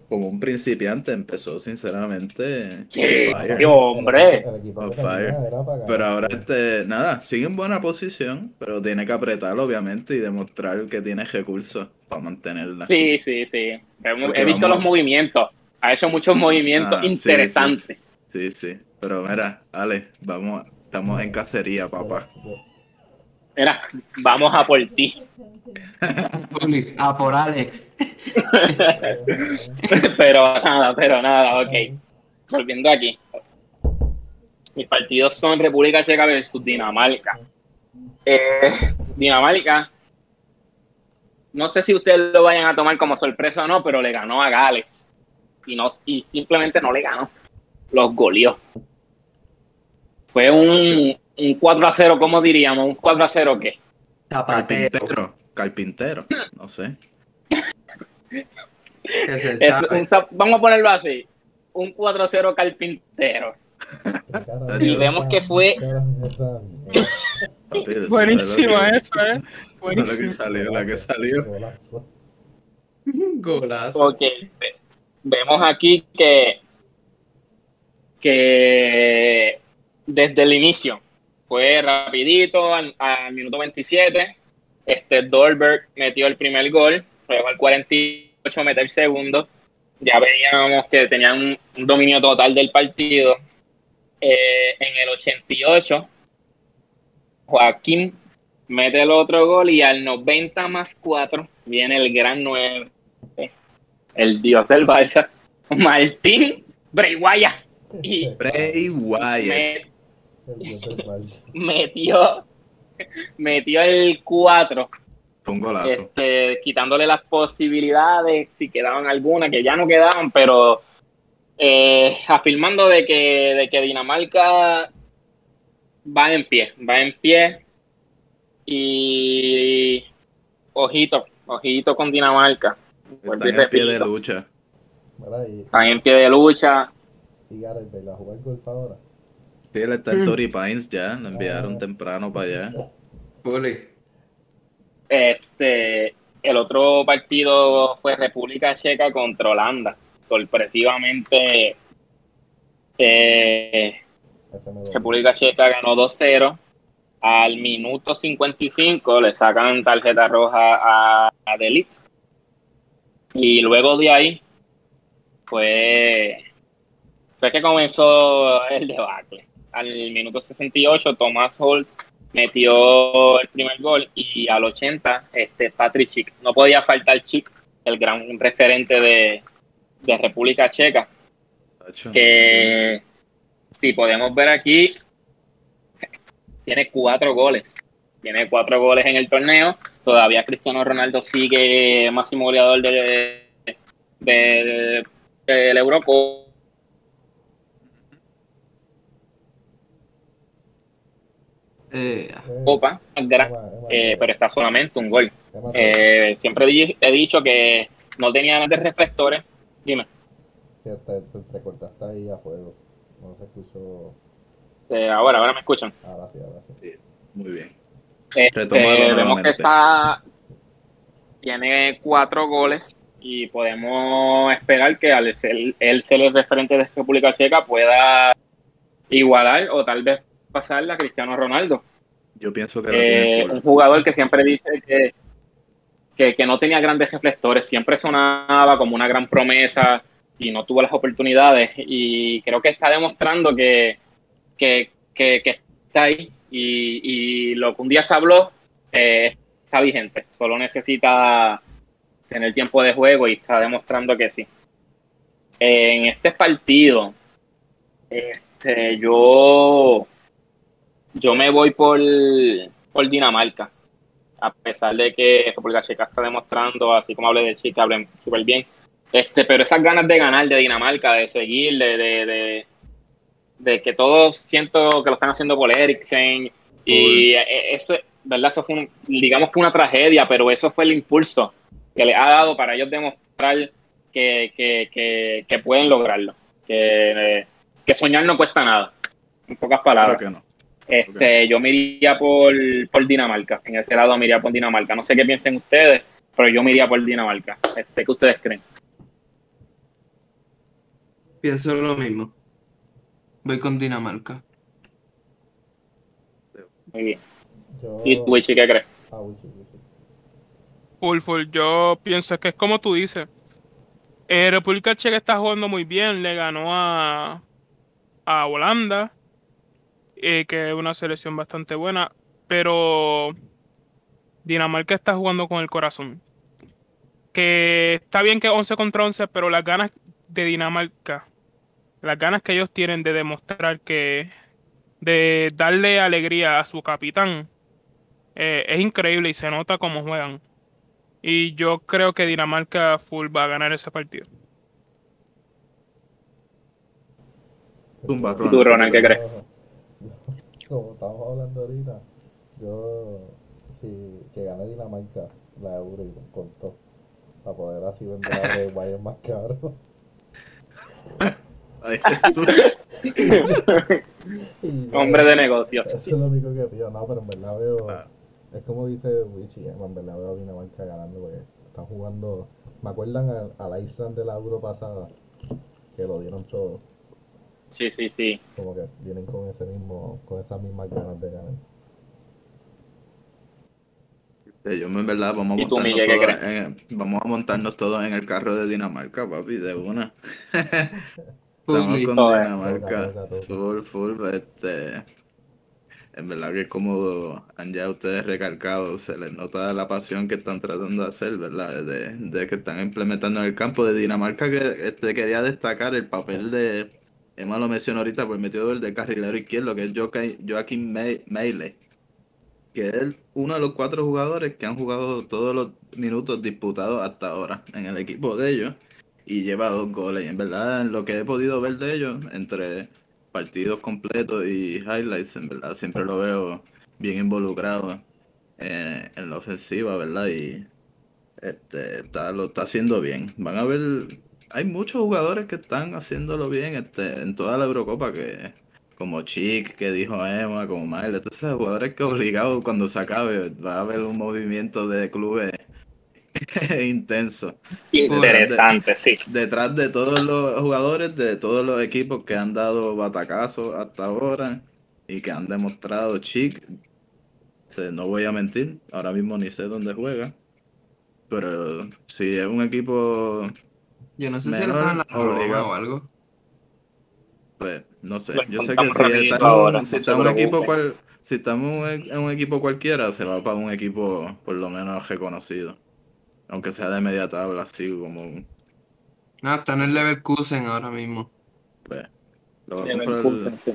[0.09, 3.57] como un principiante empezó sinceramente Sí, fire.
[3.57, 4.43] sí, hombre.
[4.93, 5.35] Fire.
[5.87, 10.85] Pero ahora este, nada, sigue en buena posición, pero tiene que apretar obviamente y demostrar
[10.87, 12.85] que tiene recursos para mantenerla.
[12.87, 13.79] Sí, sí, sí.
[14.03, 15.49] Porque He visto vamos- los movimientos.
[15.79, 17.97] Ha hecho muchos movimientos Ah, sí, interesantes.
[18.27, 18.77] Sí, sí.
[18.99, 22.27] Pero mira, Ale, vamos, estamos en cacería, papá.
[23.55, 23.81] Mira,
[24.17, 25.23] vamos a por ti.
[26.97, 27.89] A por Alex.
[30.17, 31.97] pero nada, pero nada, ok.
[32.49, 33.17] Volviendo aquí.
[34.75, 37.39] Mis partidos son República Checa versus Dinamarca.
[38.25, 38.71] Eh,
[39.15, 39.89] Dinamarca,
[41.53, 44.43] no sé si ustedes lo vayan a tomar como sorpresa o no, pero le ganó
[44.43, 45.07] a Gales.
[45.65, 47.29] Y, no, y simplemente no le ganó.
[47.93, 48.59] Los goleó.
[50.33, 52.85] Fue un, un 4 a 0, ¿cómo diríamos?
[52.87, 53.79] ¿Un 4 a 0 qué?
[54.29, 54.89] Zapatero.
[54.89, 56.25] Carpintero, carpintero,
[56.57, 56.95] no sé.
[59.03, 59.95] Es chape.
[59.99, 61.25] un vamos a ponerlo así.
[61.73, 63.55] Un 4 a 0 carpintero.
[64.03, 65.75] ¿Qué carajo Y es vemos que fue-
[67.71, 69.41] es Buenísima es eso, eh.
[69.81, 71.43] que- lo que salió, la que salió.
[71.45, 72.05] Golazo.
[73.05, 74.07] Golazo.
[74.07, 74.19] Ok,
[74.59, 74.75] ve-
[75.23, 76.61] vemos aquí que,
[78.19, 79.60] que
[80.13, 81.01] desde el inicio
[81.47, 84.37] fue rapidito al, al minuto 27.
[84.85, 89.47] Este Dolberg metió el primer gol, luego al 48 mete el segundo.
[89.99, 93.37] Ya veíamos que tenían un, un dominio total del partido.
[94.19, 96.07] Eh, en el 88,
[97.47, 98.15] Joaquín
[98.67, 102.89] mete el otro gol y al 90 más 4 viene el gran 9
[104.15, 105.27] el dios del Barça,
[105.69, 107.63] Martín Breguaya,
[108.01, 108.29] y
[111.53, 112.43] metió,
[113.37, 114.89] metió el 4
[115.43, 115.89] Fue un golazo.
[115.89, 120.81] este, quitándole las posibilidades, si quedaban algunas, que ya no quedaban, pero
[121.57, 124.91] eh, afirmando de que, de que Dinamarca
[126.05, 127.65] va en pie, va en pie
[128.65, 130.03] y
[130.73, 132.77] ojito, ojito con Dinamarca.
[133.23, 134.47] Están en pie de lucha.
[135.65, 136.91] Están en pie de lucha.
[137.49, 138.95] y Gareth Bale a jugar golf ahora.
[139.73, 142.73] Sí, él está en Tory Pines ya, lo enviaron temprano para allá.
[145.07, 149.95] Este, el otro partido fue República Checa contra Holanda.
[150.27, 151.75] Sorpresivamente,
[152.97, 154.01] eh.
[154.93, 156.57] República Checa ganó 2-0.
[157.21, 161.93] Al minuto 55 le sacan tarjeta roja a, a De Ligt.
[163.33, 164.41] Y luego de ahí
[165.45, 166.43] fue,
[167.39, 169.50] fue que comenzó el debacle.
[169.71, 171.95] Al minuto 68 Tomás Holtz
[172.33, 176.33] metió el primer gol y al 80 este Patrick Schick.
[176.41, 177.51] No podía faltar Schick,
[177.85, 179.43] el gran referente de,
[180.01, 181.07] de República Checa
[182.13, 183.01] que
[183.71, 184.95] si podemos ver aquí,
[186.65, 187.75] tiene cuatro goles.
[188.21, 189.77] Tiene cuatro goles en el torneo.
[190.03, 193.41] Todavía Cristiano Ronaldo sigue máximo goleador de,
[194.19, 195.03] de-
[195.47, 196.40] del Eurocopa.
[201.93, 202.33] Eh,
[203.15, 203.51] Eh, Gran-
[203.89, 205.31] eh, pero está solamente un gol.
[205.73, 209.43] Eh, siempre di- he dicho que no tenía nada de reflectores.
[209.83, 210.05] Dime,
[210.83, 212.73] te, te, te cortaste ahí a fuego.
[213.21, 214.13] No se escuchó.
[214.89, 215.91] eh, ahora, ahora me escuchan.
[216.03, 216.93] Ahora sí, ahora sí.
[217.35, 217.71] Muy bien.
[218.35, 218.65] Este,
[219.15, 220.21] vemos que está
[221.41, 227.33] tiene cuatro goles y podemos esperar que al ser él ser el referente de República
[227.35, 228.31] Checa pueda
[229.09, 231.83] igualar o tal vez pasarle a Cristiano Ronaldo.
[232.39, 233.51] Yo pienso que tiene Eh, full.
[233.51, 235.13] un jugador que siempre dice que,
[236.15, 240.03] que, que no tenía grandes reflectores, siempre sonaba como una gran promesa
[240.39, 243.97] y no tuvo las oportunidades y creo que está demostrando que,
[244.57, 248.51] que, que- que está ahí y, y lo que un día se habló
[248.91, 249.35] eh,
[249.65, 251.61] está vigente, solo necesita
[252.27, 254.47] tener tiempo de juego y está demostrando que sí.
[255.59, 257.13] En este partido,
[258.09, 260.07] este, yo
[261.13, 261.99] yo me voy por,
[262.91, 263.69] por Dinamarca.
[264.39, 268.43] A pesar de que República Checa está demostrando, así como hablé de Chica, hablen súper
[268.43, 268.65] bien.
[269.13, 272.65] Este, pero esas ganas de ganar de Dinamarca, de seguir, de, de, de,
[273.59, 276.51] de que todos siento que lo están haciendo por Eriksen.
[276.85, 278.49] Y e- ese, ¿verdad?
[278.49, 281.53] Eso fue, un- digamos que una tragedia, pero eso fue el impulso
[281.95, 283.69] que les ha dado para ellos demostrar
[284.11, 286.33] que, que, que, que pueden lograrlo.
[286.65, 287.45] Que,
[287.85, 288.93] que soñar no cuesta nada.
[289.47, 290.17] En pocas palabras.
[290.17, 290.41] que no.
[290.91, 292.53] Este, yo me iría por,
[292.91, 293.61] por Dinamarca.
[293.65, 294.93] En ese lado me iría por Dinamarca.
[294.93, 296.01] No sé qué piensen ustedes,
[296.35, 297.57] pero yo me iría por Dinamarca.
[297.75, 298.61] Este, ¿Qué ustedes creen?
[301.41, 302.31] pienso lo mismo.
[303.43, 304.43] Voy con Dinamarca.
[306.93, 307.19] Muy bien.
[307.81, 308.01] Yo.
[308.05, 308.85] ¿Y tú, Ichi, qué crees?
[309.11, 309.21] Ah.
[310.99, 311.43] Full, full.
[311.51, 313.27] Yo pienso que es como tú dices.
[314.27, 316.21] Eh, República Checa está jugando muy bien.
[316.21, 317.41] Le ganó a,
[318.25, 319.11] a Holanda,
[320.21, 322.11] eh, que es una selección bastante buena.
[322.47, 323.35] Pero
[324.43, 326.21] Dinamarca está jugando con el corazón.
[327.33, 329.91] Que está bien que 11 contra 11, pero las ganas
[330.27, 331.27] de Dinamarca,
[332.01, 334.29] las ganas que ellos tienen de demostrar que,
[334.99, 337.47] de darle alegría a su capitán,
[338.35, 340.41] eh, es increíble y se nota cómo juegan.
[341.21, 344.25] Y yo creo que Dinamarca full va a ganar ese partido.
[348.05, 349.21] Tumba, ¿Y tú, Ronald, qué crees?
[350.71, 351.99] Como estamos hablando ahorita,
[352.61, 353.19] yo.
[353.81, 355.27] Sí, que gane Dinamarca
[355.61, 356.75] la euro y con, todo.
[357.43, 359.73] Para poder así vender a Bray Wyatt más caro.
[361.81, 362.47] Ay, Jesús.
[364.61, 365.87] Y yo- Hombre de negocios.
[365.87, 367.89] Eso es lo único que pido, no, pero en verdad veo.
[367.89, 368.07] Ah.
[368.53, 372.47] Es como dice Wichi, eh, en verdad veo a Dinamarca ganando porque están jugando.
[372.81, 375.09] Me acuerdan a, a la Island de la Euro pasada,
[375.97, 376.79] que lo dieron todo.
[377.71, 378.39] Sí, sí, sí.
[378.55, 381.53] Como que vienen con ese mismo, con esas mismas ganas de ganar.
[384.63, 387.77] Eh, Yo en verdad vamos a ¿Y tú, montarnos Miguel, todos en, vamos a montarnos
[387.77, 390.13] todos en el carro de Dinamarca, papi, de una.
[391.67, 392.31] Estamos con eh.
[392.31, 393.11] Dinamarca.
[393.13, 393.47] Toca, toca, toca.
[393.47, 395.05] Full, full, este.
[396.13, 400.59] En verdad que como han ya ustedes recalcado, se les nota la pasión que están
[400.61, 401.83] tratando de hacer, ¿verdad?
[401.83, 406.07] De, de que están implementando en el campo de Dinamarca, que este, quería destacar el
[406.09, 407.00] papel de,
[407.41, 411.23] Emma lo mencionó ahorita, pues metió el de carrilero izquierdo, que es Joaquín Joaquín Me-
[411.27, 411.77] Meile.
[412.73, 417.29] que es uno de los cuatro jugadores que han jugado todos los minutos disputados hasta
[417.31, 418.75] ahora en el equipo de ellos
[419.25, 420.25] y lleva dos goles.
[420.25, 422.89] Y en verdad, lo que he podido ver de ellos, entre
[423.31, 426.63] partidos completos y highlights, en verdad, siempre lo veo
[426.99, 428.01] bien involucrado
[428.57, 430.27] en, en la ofensiva, ¿verdad?
[430.27, 430.67] Y
[431.41, 433.33] este, está, lo está haciendo bien.
[433.37, 434.19] Van a ver,
[434.53, 438.53] hay muchos jugadores que están haciéndolo bien este, en toda la Eurocopa que
[439.01, 443.77] como Chic, que dijo Emma, como Miles, entonces jugadores que obligados cuando se acabe va
[443.77, 445.51] a haber un movimiento de clubes
[446.79, 447.57] intenso.
[447.91, 449.15] Interesante, sí.
[449.25, 454.61] Detrás de todos los jugadores, de todos los equipos que han dado batacazos hasta ahora
[455.07, 456.61] y que han demostrado Chic,
[457.91, 460.33] no voy a mentir, ahora mismo ni sé dónde juega,
[461.27, 463.49] pero si es un equipo
[464.21, 465.69] Yo no sé si está en la Roma obligado.
[465.69, 466.09] o algo.
[467.57, 470.27] Pues no sé, Lo yo sé que si está en un, ahora, si está un
[470.27, 474.69] equipo cual, si estamos en un equipo cualquiera, se va para un equipo por lo
[474.69, 475.75] menos reconocido.
[476.49, 478.43] Aunque sea de media tabla, así como
[479.41, 481.31] No, está en el Leverkusen ahora mismo.
[481.83, 482.03] pues,
[482.67, 483.73] lo va a comprar, sí.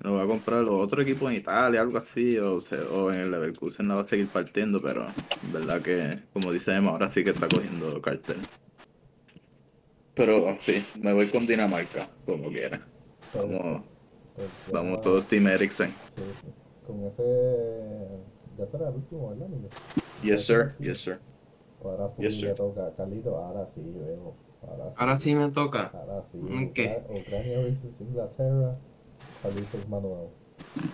[0.00, 3.18] lo va a comprar los otros equipos en Italia, algo así, o, se- o en
[3.18, 5.06] el Leverkusen la va a seguir partiendo, pero
[5.42, 8.36] en verdad que, como dice Emma, ahora sí que está cogiendo cartel.
[10.14, 12.80] Pero sí, me voy con Dinamarca, como quiera.
[13.32, 13.82] Pero, Vamos,
[14.36, 15.90] pues, ya- vamos todos Team Eriksen.
[15.90, 16.48] Sí, sí.
[16.86, 17.22] Con ese.
[18.58, 19.70] Ya será el último, ¿verdad, Miguel?
[20.22, 20.74] Yes, sir.
[20.78, 21.18] Yes, sir.
[21.82, 22.94] Ahora fui, Yes, le toca.
[22.96, 24.34] Carlito, ahora sí, veo.
[24.62, 24.96] Ahora sí.
[24.98, 25.90] Ahora sí me toca.
[25.92, 26.38] Ahora sí.
[26.38, 26.78] Ok.
[26.78, 28.76] Ucra- Ucrania versus Inglaterra.
[29.42, 30.28] Carlitos Manuel.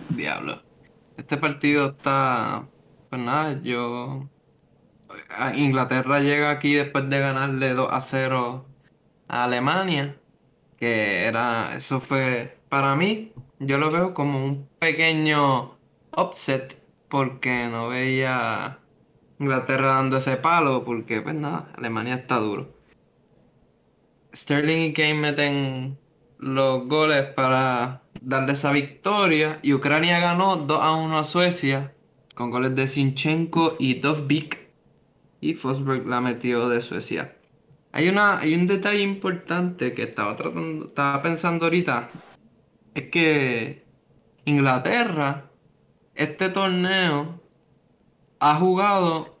[0.09, 0.61] Diablo.
[1.15, 2.67] Este partido está.
[3.09, 4.27] Pues nada, yo.
[5.55, 8.65] Inglaterra llega aquí después de ganarle 2 a 0
[9.31, 10.17] Alemania.
[10.77, 11.75] Que era.
[11.77, 12.57] Eso fue.
[12.69, 15.77] Para mí, yo lo veo como un pequeño
[16.15, 16.81] upset.
[17.07, 18.79] Porque no veía
[19.39, 20.83] Inglaterra dando ese palo.
[20.83, 22.73] Porque, pues nada, Alemania está duro.
[24.33, 25.97] Sterling y Kane meten
[26.37, 29.59] los goles para darle esa victoria.
[29.61, 31.93] Y Ucrania ganó 2 a 1 a Suecia
[32.35, 34.59] con goles de Sinchenko y Dovbik.
[35.41, 37.35] Y Forsberg la metió de Suecia.
[37.93, 42.09] Hay, una, hay un detalle importante que estaba, tratando, estaba pensando ahorita.
[42.93, 43.85] Es que
[44.45, 45.49] Inglaterra,
[46.15, 47.39] este torneo,
[48.39, 49.37] ha jugado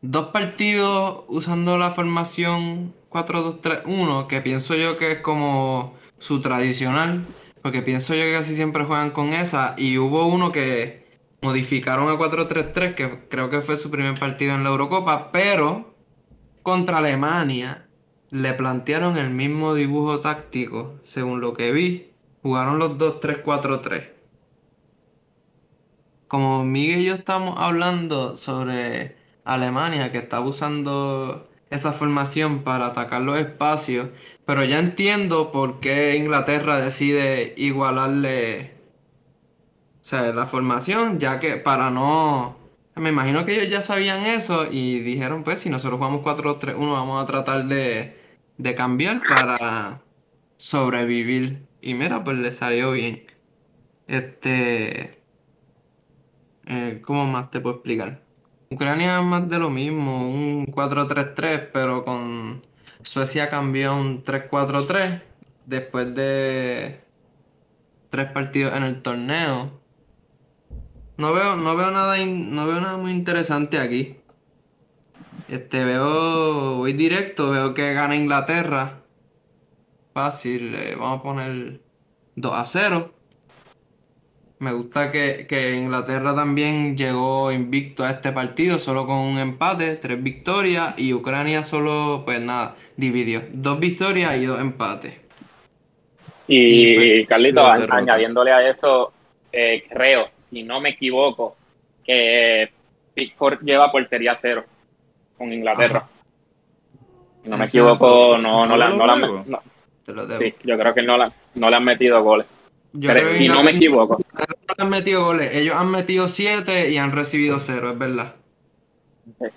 [0.00, 7.26] dos partidos usando la formación 4-2-3-1, que pienso yo que es como su tradicional,
[7.62, 11.06] porque pienso yo que casi siempre juegan con esa, y hubo uno que
[11.42, 15.95] modificaron a 4-3-3, que creo que fue su primer partido en la Eurocopa, pero
[16.66, 17.86] contra Alemania
[18.30, 22.10] le plantearon el mismo dibujo táctico, según lo que vi,
[22.42, 24.08] jugaron los dos 3-4-3.
[26.26, 33.22] Como Miguel y yo estamos hablando sobre Alemania, que está usando esa formación para atacar
[33.22, 34.08] los espacios,
[34.44, 38.72] pero ya entiendo por qué Inglaterra decide igualarle,
[40.00, 42.65] o sea, la formación, ya que para no...
[42.96, 47.22] Me imagino que ellos ya sabían eso y dijeron, pues si nosotros jugamos 4-3-1 vamos
[47.22, 48.16] a tratar de,
[48.56, 50.00] de cambiar para
[50.56, 51.66] sobrevivir.
[51.82, 53.24] Y mira, pues le salió bien.
[54.06, 55.22] Este...
[56.66, 58.22] Eh, ¿cómo más te puedo explicar?
[58.70, 62.62] Ucrania es más de lo mismo, un 4-3-3, pero con
[63.02, 65.22] Suecia cambió un 3-4-3
[65.66, 67.00] después de
[68.10, 69.70] tres partidos en el torneo.
[71.18, 74.16] No veo, no veo nada, in- no veo nada muy interesante aquí.
[75.48, 79.00] Este, veo, voy directo, veo que gana Inglaterra.
[80.12, 81.80] Fácil, eh, vamos a poner
[82.34, 83.12] 2 a 0.
[84.58, 89.96] Me gusta que, que Inglaterra también llegó invicto a este partido, solo con un empate,
[89.96, 93.42] tres victorias, y Ucrania solo, pues nada, dividió.
[93.52, 95.18] Dos victorias y dos empates.
[96.48, 97.98] Y, Y, Carlito, a- derrotas.
[98.02, 99.12] añadiéndole a eso,
[99.52, 101.56] eh, creo, si no me equivoco,
[102.04, 102.70] que
[103.14, 104.64] Pickford lleva portería cero
[105.36, 106.08] con Inglaterra.
[107.42, 109.44] Si no me Eso equivoco, no, no, la, ¿Solo no, la- juego?
[109.46, 109.62] no-
[110.04, 110.40] Te lo debo.
[110.40, 112.46] sí, yo creo que no, la, no le han metido goles.
[112.92, 114.18] Yo Pero creo que si no me equivoco.
[114.18, 115.50] no han metido goles.
[115.52, 118.34] Ellos han metido siete y han recibido cero, es verdad.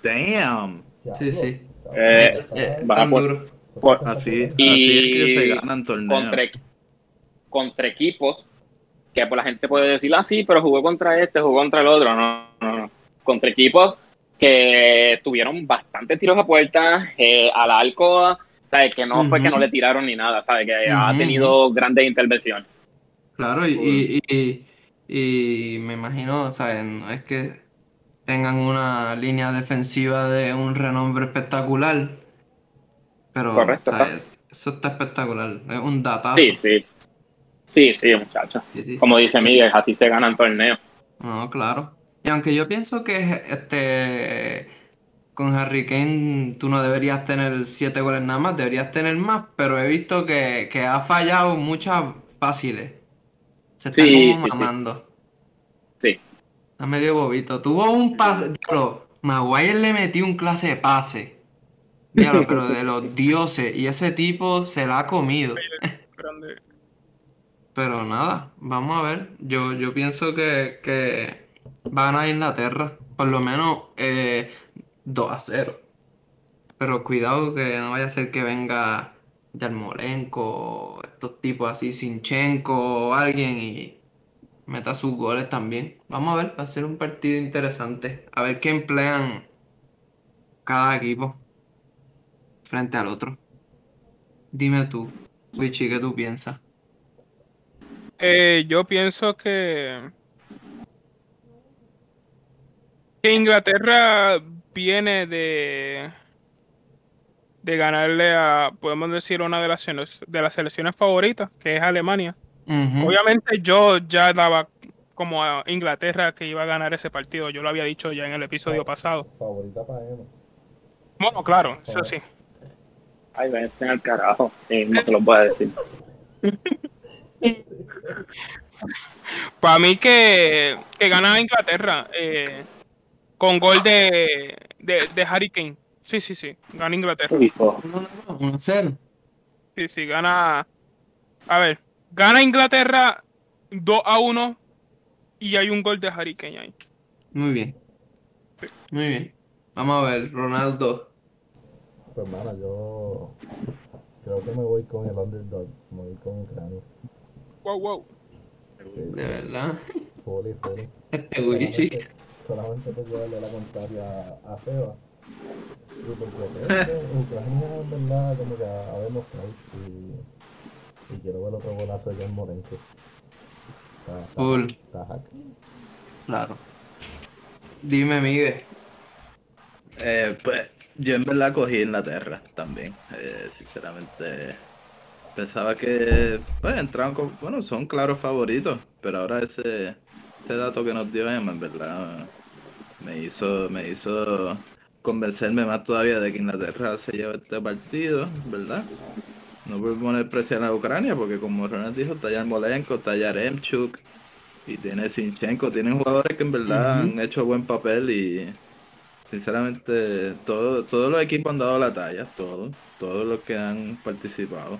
[0.02, 0.82] Damn.
[1.18, 1.60] Sí, sí.
[1.94, 3.46] Eh, Eh, va tan por- duro.
[3.80, 6.22] por- Así, Y así es que se ganan torneos.
[6.22, 6.42] contra,
[7.48, 8.48] contra equipos
[9.14, 11.86] que pues, la gente puede decir, ah, sí, pero jugó contra este, jugó contra el
[11.88, 12.14] otro.
[12.14, 12.90] No, no, no.
[13.22, 13.96] Contra equipos
[14.38, 18.38] que tuvieron bastantes tiros a puerta, eh, al arco,
[18.70, 18.94] ¿sabes?
[18.94, 20.66] que no fue que no le tiraron ni nada, ¿sabes?
[20.66, 22.66] que ha tenido grandes intervenciones.
[23.36, 24.66] Claro, y, y, y-
[25.12, 27.60] Y me imagino, sea, no es que
[28.24, 32.10] tengan una línea defensiva de un renombre espectacular.
[33.32, 33.92] Pero, Correcto,
[34.50, 35.60] eso está espectacular.
[35.68, 36.36] Es un datazo.
[36.38, 36.84] Sí, sí.
[37.70, 38.62] Sí, sí, muchachos.
[38.74, 38.98] Sí, sí.
[38.98, 39.44] Como dice Sí.
[39.44, 40.78] Miguel, así se ganan torneos.
[41.20, 41.92] No, claro.
[42.22, 44.68] Y aunque yo pienso que este
[45.34, 49.78] con Harry Kane tú no deberías tener siete goles nada más, deberías tener más, pero
[49.78, 52.04] he visto que, que ha fallado muchas
[52.38, 52.92] fáciles.
[53.78, 54.48] Se está Sí, como sí, sí.
[54.48, 55.08] mamando.
[55.96, 56.20] Sí.
[56.72, 57.62] Está medio bobito.
[57.62, 58.52] Tuvo un pase.
[58.68, 61.36] Diablo, Maguire le metió un clase de pase.
[62.12, 63.74] Diablo, pero de los dioses.
[63.74, 65.54] Y ese tipo se la ha comido.
[67.82, 69.30] Pero nada, vamos a ver.
[69.38, 71.48] Yo, yo pienso que, que
[71.86, 72.98] va a Inglaterra.
[73.16, 74.50] Por lo menos eh,
[75.06, 75.80] 2 a 0.
[76.76, 79.14] Pero cuidado que no vaya a ser que venga
[79.54, 83.98] Yarmolenko, estos tipos así, Sinchenko o alguien y
[84.66, 86.02] meta sus goles también.
[86.08, 88.26] Vamos a ver, va a ser un partido interesante.
[88.32, 89.46] A ver qué emplean
[90.64, 91.34] cada equipo
[92.62, 93.38] frente al otro.
[94.52, 95.10] Dime tú,
[95.56, 96.60] Wichi, ¿qué tú piensas?
[98.20, 100.10] Eh, yo pienso que,
[103.22, 104.38] que Inglaterra
[104.74, 106.10] viene de,
[107.62, 112.34] de ganarle a, podemos decir, una de las, de las selecciones favoritas, que es Alemania.
[112.66, 114.68] Obviamente yo ya daba
[115.14, 118.32] como a Inglaterra que iba a ganar ese partido, yo lo había dicho ya en
[118.32, 119.24] el episodio pasado.
[119.38, 120.24] Favorita para Emma.
[121.18, 122.16] Bueno, claro, eso sí.
[123.34, 124.52] Ay, váyanse al carajo.
[124.68, 125.70] Sí, no te lo voy a decir.
[129.60, 132.64] Para mí que, que gana Inglaterra eh,
[133.38, 135.76] con gol de, de, de Harry Kane.
[136.02, 137.36] Sí, sí, sí, gana Inglaterra.
[137.36, 137.80] Uy, fo.
[137.84, 138.92] No, no, no, 1 0.
[139.76, 140.66] Sí, sí, gana.
[141.46, 141.78] A ver,
[142.10, 143.22] gana Inglaterra
[143.70, 144.56] 2 a 1
[145.38, 146.74] y hay un gol de Harry Kane ahí.
[147.32, 147.76] Muy bien.
[148.90, 149.34] Muy bien.
[149.74, 151.10] Vamos a ver, Ronaldo.
[152.14, 153.34] Pues hermana, yo
[154.24, 156.80] creo que me voy con el underdog, me voy con Ucrania.
[157.64, 158.04] Wow, wow.
[158.78, 159.74] Sí, sí, De verdad.
[160.24, 160.88] fully, fully.
[161.10, 161.88] Este Wichi.
[161.88, 162.08] Solamente,
[162.46, 164.94] solamente por llevarle la contraria a, Seba.
[165.28, 166.30] Y porque
[166.68, 172.22] que Ucrania en verdad como que ha, demostrado y, y quiero ver otro golazo de
[172.22, 172.78] Jan Morenko.
[174.00, 175.22] Está, está, hack.
[176.26, 176.56] Claro.
[177.82, 178.62] Dime, Miguel.
[179.98, 182.94] Eh, pues yo en verdad cogí Inglaterra también.
[183.16, 184.56] Eh, sinceramente
[185.40, 189.96] pensaba que pues entraban con, bueno, son claros favoritos, pero ahora ese,
[190.44, 192.26] ese dato que nos dio Emma en verdad
[193.02, 194.58] me hizo, me hizo
[195.00, 198.84] convencerme más todavía de que Inglaterra se lleva este partido, ¿verdad?
[199.64, 203.98] No poner presión a Ucrania, porque como Ronald dijo, está Yarmolenko, está Yaremchuk
[204.66, 208.54] y tiene Sinchenko, tienen jugadores que en verdad han hecho buen papel y
[209.24, 214.78] sinceramente todo, todos los equipos han dado la talla, todos, todos los que han participado.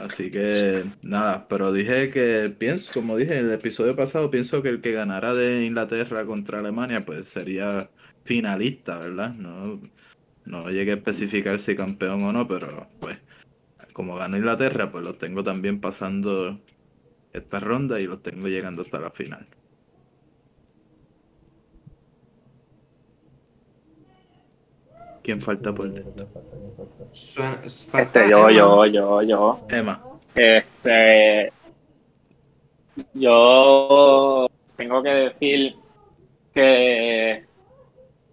[0.00, 4.70] Así que nada, pero dije que pienso, como dije en el episodio pasado, pienso que
[4.70, 7.90] el que ganara de Inglaterra contra Alemania pues sería
[8.24, 9.34] finalista, ¿verdad?
[9.34, 9.80] No,
[10.46, 13.18] no llegué a especificar si campeón o no, pero pues
[13.92, 16.58] como ganó Inglaterra, pues los tengo también pasando
[17.34, 19.46] esta ronda y los tengo llegando hasta la final.
[25.22, 26.26] ¿Quién falta por ¿Quién dentro?
[27.12, 28.52] Este, yo, Emma.
[28.52, 29.60] yo, yo, yo.
[29.68, 30.02] Emma.
[30.34, 31.52] Este,
[33.14, 34.46] yo
[34.76, 35.74] tengo que decir
[36.54, 37.44] que,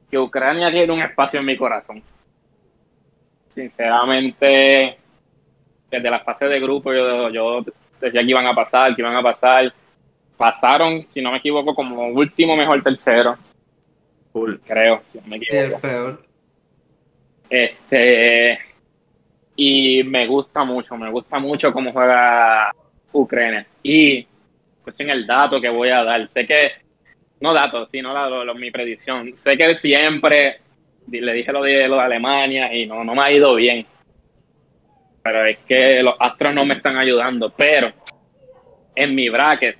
[0.09, 2.01] que Ucrania tiene un espacio en mi corazón.
[3.49, 4.97] Sinceramente,
[5.89, 7.63] desde las fases de grupo yo, yo
[7.99, 9.73] decía que iban a pasar, que iban a pasar.
[10.37, 13.35] Pasaron, si no me equivoco, como último mejor tercero,
[14.31, 14.55] Full.
[14.67, 15.81] creo, si no me Sí, el equivoco.
[15.81, 16.26] peor.
[17.49, 18.59] Este,
[19.55, 22.71] y me gusta mucho, me gusta mucho cómo juega
[23.11, 23.65] Ucrania.
[23.83, 24.27] Y
[24.79, 26.27] escuchen el dato que voy a dar.
[26.29, 26.71] Sé que,
[27.39, 29.35] no datos, sino la- lo- lo- mi predicción.
[29.37, 30.59] Sé que siempre
[31.09, 33.85] le dije lo de, lo de Alemania y no, no me ha ido bien.
[35.23, 37.49] Pero es que los astros no me están ayudando.
[37.49, 37.91] Pero
[38.95, 39.77] en mi bracket,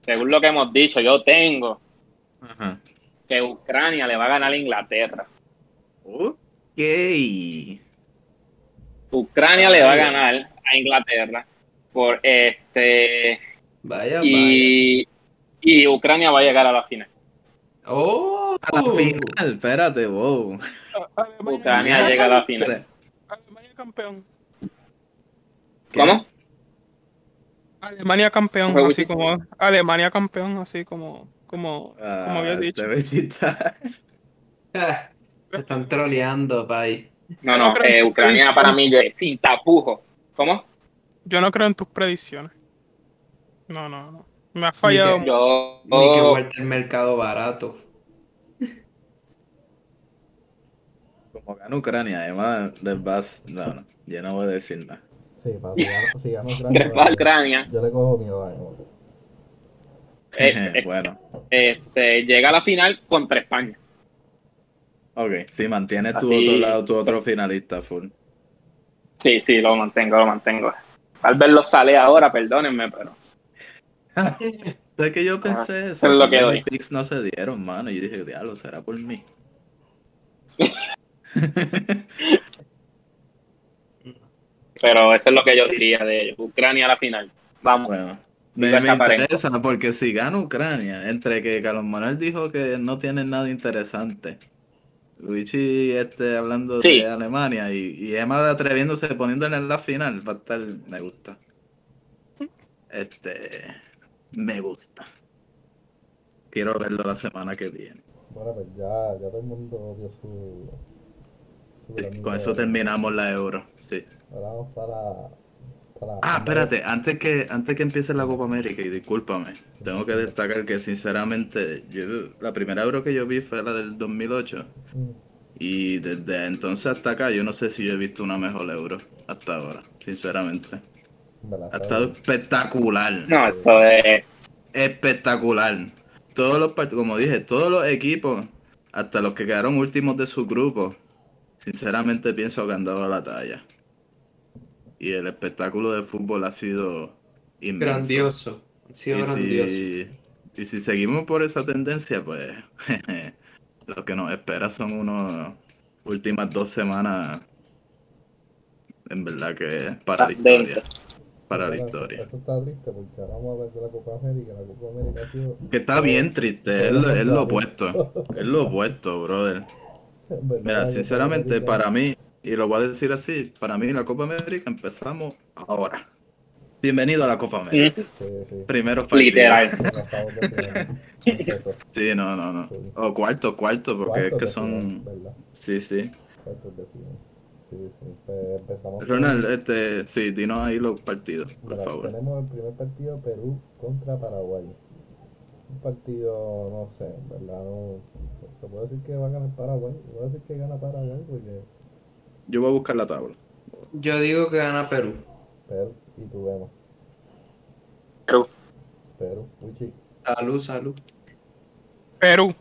[0.00, 1.80] según lo que hemos dicho, yo tengo
[2.40, 2.78] Ajá.
[3.28, 5.26] que Ucrania le va a ganar a Inglaterra.
[6.08, 7.80] Ok.
[9.10, 11.46] Ucrania le va a ganar a Inglaterra
[11.92, 13.40] por este
[13.82, 14.20] Vaya, vaya.
[14.24, 15.06] y,
[15.60, 17.08] y Ucrania va a llegar a la final.
[17.86, 20.58] Oh, A la final, espérate, wow.
[21.16, 22.86] Alemania, Ucrania llega a la final.
[23.28, 24.24] Alemania campeón.
[25.92, 26.00] ¿Qué?
[26.00, 26.26] ¿Cómo?
[27.80, 32.82] Alemania campeón, así como Alemania campeón, así como como como Ah, había dicho.
[35.52, 37.10] Me están troleando, pay.
[37.42, 40.02] No, No eh, Ucrania para mí ya- sin tapujo.
[40.34, 40.64] ¿Cómo?
[41.24, 42.52] Yo no creo en tus predicciones.
[43.68, 44.26] No, no, no.
[44.52, 45.18] Me has Ni fallado.
[45.20, 45.80] que- Yo.
[45.84, 47.76] Ni que vuelta el mercado barato.
[51.32, 53.42] Como gana Ucrania, además del Bas.
[53.46, 55.00] No, no, yo no voy a decir nada.
[55.42, 55.74] Sí, para
[56.18, 56.48] si gano
[57.12, 57.68] Ucrania.
[57.70, 58.74] Yo le cojo miedo a Emo.
[60.38, 61.18] Eh, eh, bueno,
[61.50, 63.78] este, llega a la final contra España.
[65.16, 65.32] Ok.
[65.50, 68.08] Si mantienes tu Así- otro lado, tu otro finalista full.
[69.18, 70.72] Sí, sí, lo mantengo, lo mantengo.
[71.20, 73.16] Tal vez lo sale ahora, perdónenme, pero.
[74.96, 75.92] Es que yo pensé eso.
[75.92, 76.54] eso es lo que doy.
[76.54, 77.90] mis picks no se dieron, mano.
[77.90, 79.22] Y yo dije, diablo, será por mí.
[84.80, 86.38] Pero eso es lo que yo diría de ellos.
[86.38, 87.30] Ucrania a la final.
[87.62, 87.88] Vamos.
[87.88, 88.18] Bueno,
[88.54, 93.50] me, interesa porque si gana Ucrania, entre que Carlos Manuel dijo que no tiene nada
[93.50, 94.38] interesante,
[95.18, 97.00] Luigi este, hablando Sí.
[97.00, 101.38] de Alemania y, y Emma atreviéndose poniéndole en la final, va a estar, me gusta.
[102.90, 103.62] Este,
[104.32, 105.06] me gusta.
[106.50, 108.02] Quiero verlo la semana que viene.
[108.30, 110.70] Bueno, pues ya, ya todo el mundo dio su.
[111.86, 113.66] su Sí, con eso de- terminamos la euro.
[113.80, 114.04] Sí.
[114.32, 115.45] Ahora vamos para.
[116.00, 120.14] Para Ah, espérate, antes que, antes que empiece la Copa América, y discúlpame, tengo que
[120.16, 122.04] destacar que sinceramente, yo,
[122.40, 124.66] la primera euro que yo vi fue la del 2008.
[124.92, 125.10] Mm,
[125.58, 128.98] Y desde entonces hasta acá, yo no sé si yo he visto una mejor euro
[129.26, 130.82] hasta ahora, sinceramente.
[131.42, 133.12] verdad, Ha estado espectacular.
[133.28, 134.24] No, esto es.
[134.72, 135.92] Espectacular.
[136.34, 138.44] Todos los partidos, como dije, todos los equipos,
[138.92, 140.96] hasta los que quedaron últimos de sus grupos,
[141.58, 143.64] sinceramente pienso que han dado la talla.
[144.98, 147.12] Y el espectáculo de fútbol ha sido
[147.60, 147.94] inmenso.
[147.94, 148.62] Grandioso.
[148.90, 149.68] Ha sido Y grandioso.
[149.70, 150.08] si,
[150.56, 152.52] y si seguimos por esa tendencia, pues
[153.86, 155.52] lo que nos espera son unas
[156.04, 157.40] últimas dos semanas,
[159.10, 160.82] en verdad que para la historia.
[161.48, 162.22] Para la historia.
[162.24, 164.52] Eso está triste porque ahora vamos a ver de la Copa América.
[164.54, 165.58] La Copa América ha sido.
[165.70, 168.12] Que está bien triste, es lo, es lo opuesto.
[168.34, 169.64] Es lo opuesto, brother.
[170.64, 172.16] Mira, sinceramente, para mí,
[172.46, 176.08] y lo voy a decir así, para mí la Copa América empezamos ahora.
[176.80, 178.02] Bienvenido a la Copa América.
[178.20, 178.54] Sí, sí.
[178.68, 179.24] Primero partido.
[179.24, 179.70] Literal.
[181.90, 182.68] Sí, no, no, no.
[182.94, 185.00] O cuarto, cuarto, porque es que son...
[185.00, 185.36] final, ¿verdad?
[185.52, 186.12] Sí, sí.
[186.44, 187.18] Cuartos de final.
[187.68, 188.06] Sí, sí.
[188.26, 188.98] Pues empezamos.
[189.00, 192.06] con- Ronald, este, sí, dinos ahí los partidos, por Mira, favor.
[192.06, 194.66] tenemos el primer partido Perú contra Paraguay.
[195.68, 197.64] Un partido, no sé, ¿verdad?
[197.64, 197.98] No,
[198.60, 199.94] te puedo decir que va a ganar Paraguay.
[199.94, 201.60] Te puedo decir que gana Paraguay porque
[202.48, 203.34] Yo voy a buscar la tabla.
[203.92, 205.14] Yo digo que gana Perú.
[205.68, 206.70] Perú y tu vemos.
[208.26, 208.46] Perú.
[209.18, 209.92] Perú, Wichi.
[210.24, 210.94] Salud, salud.
[212.20, 212.54] Perú.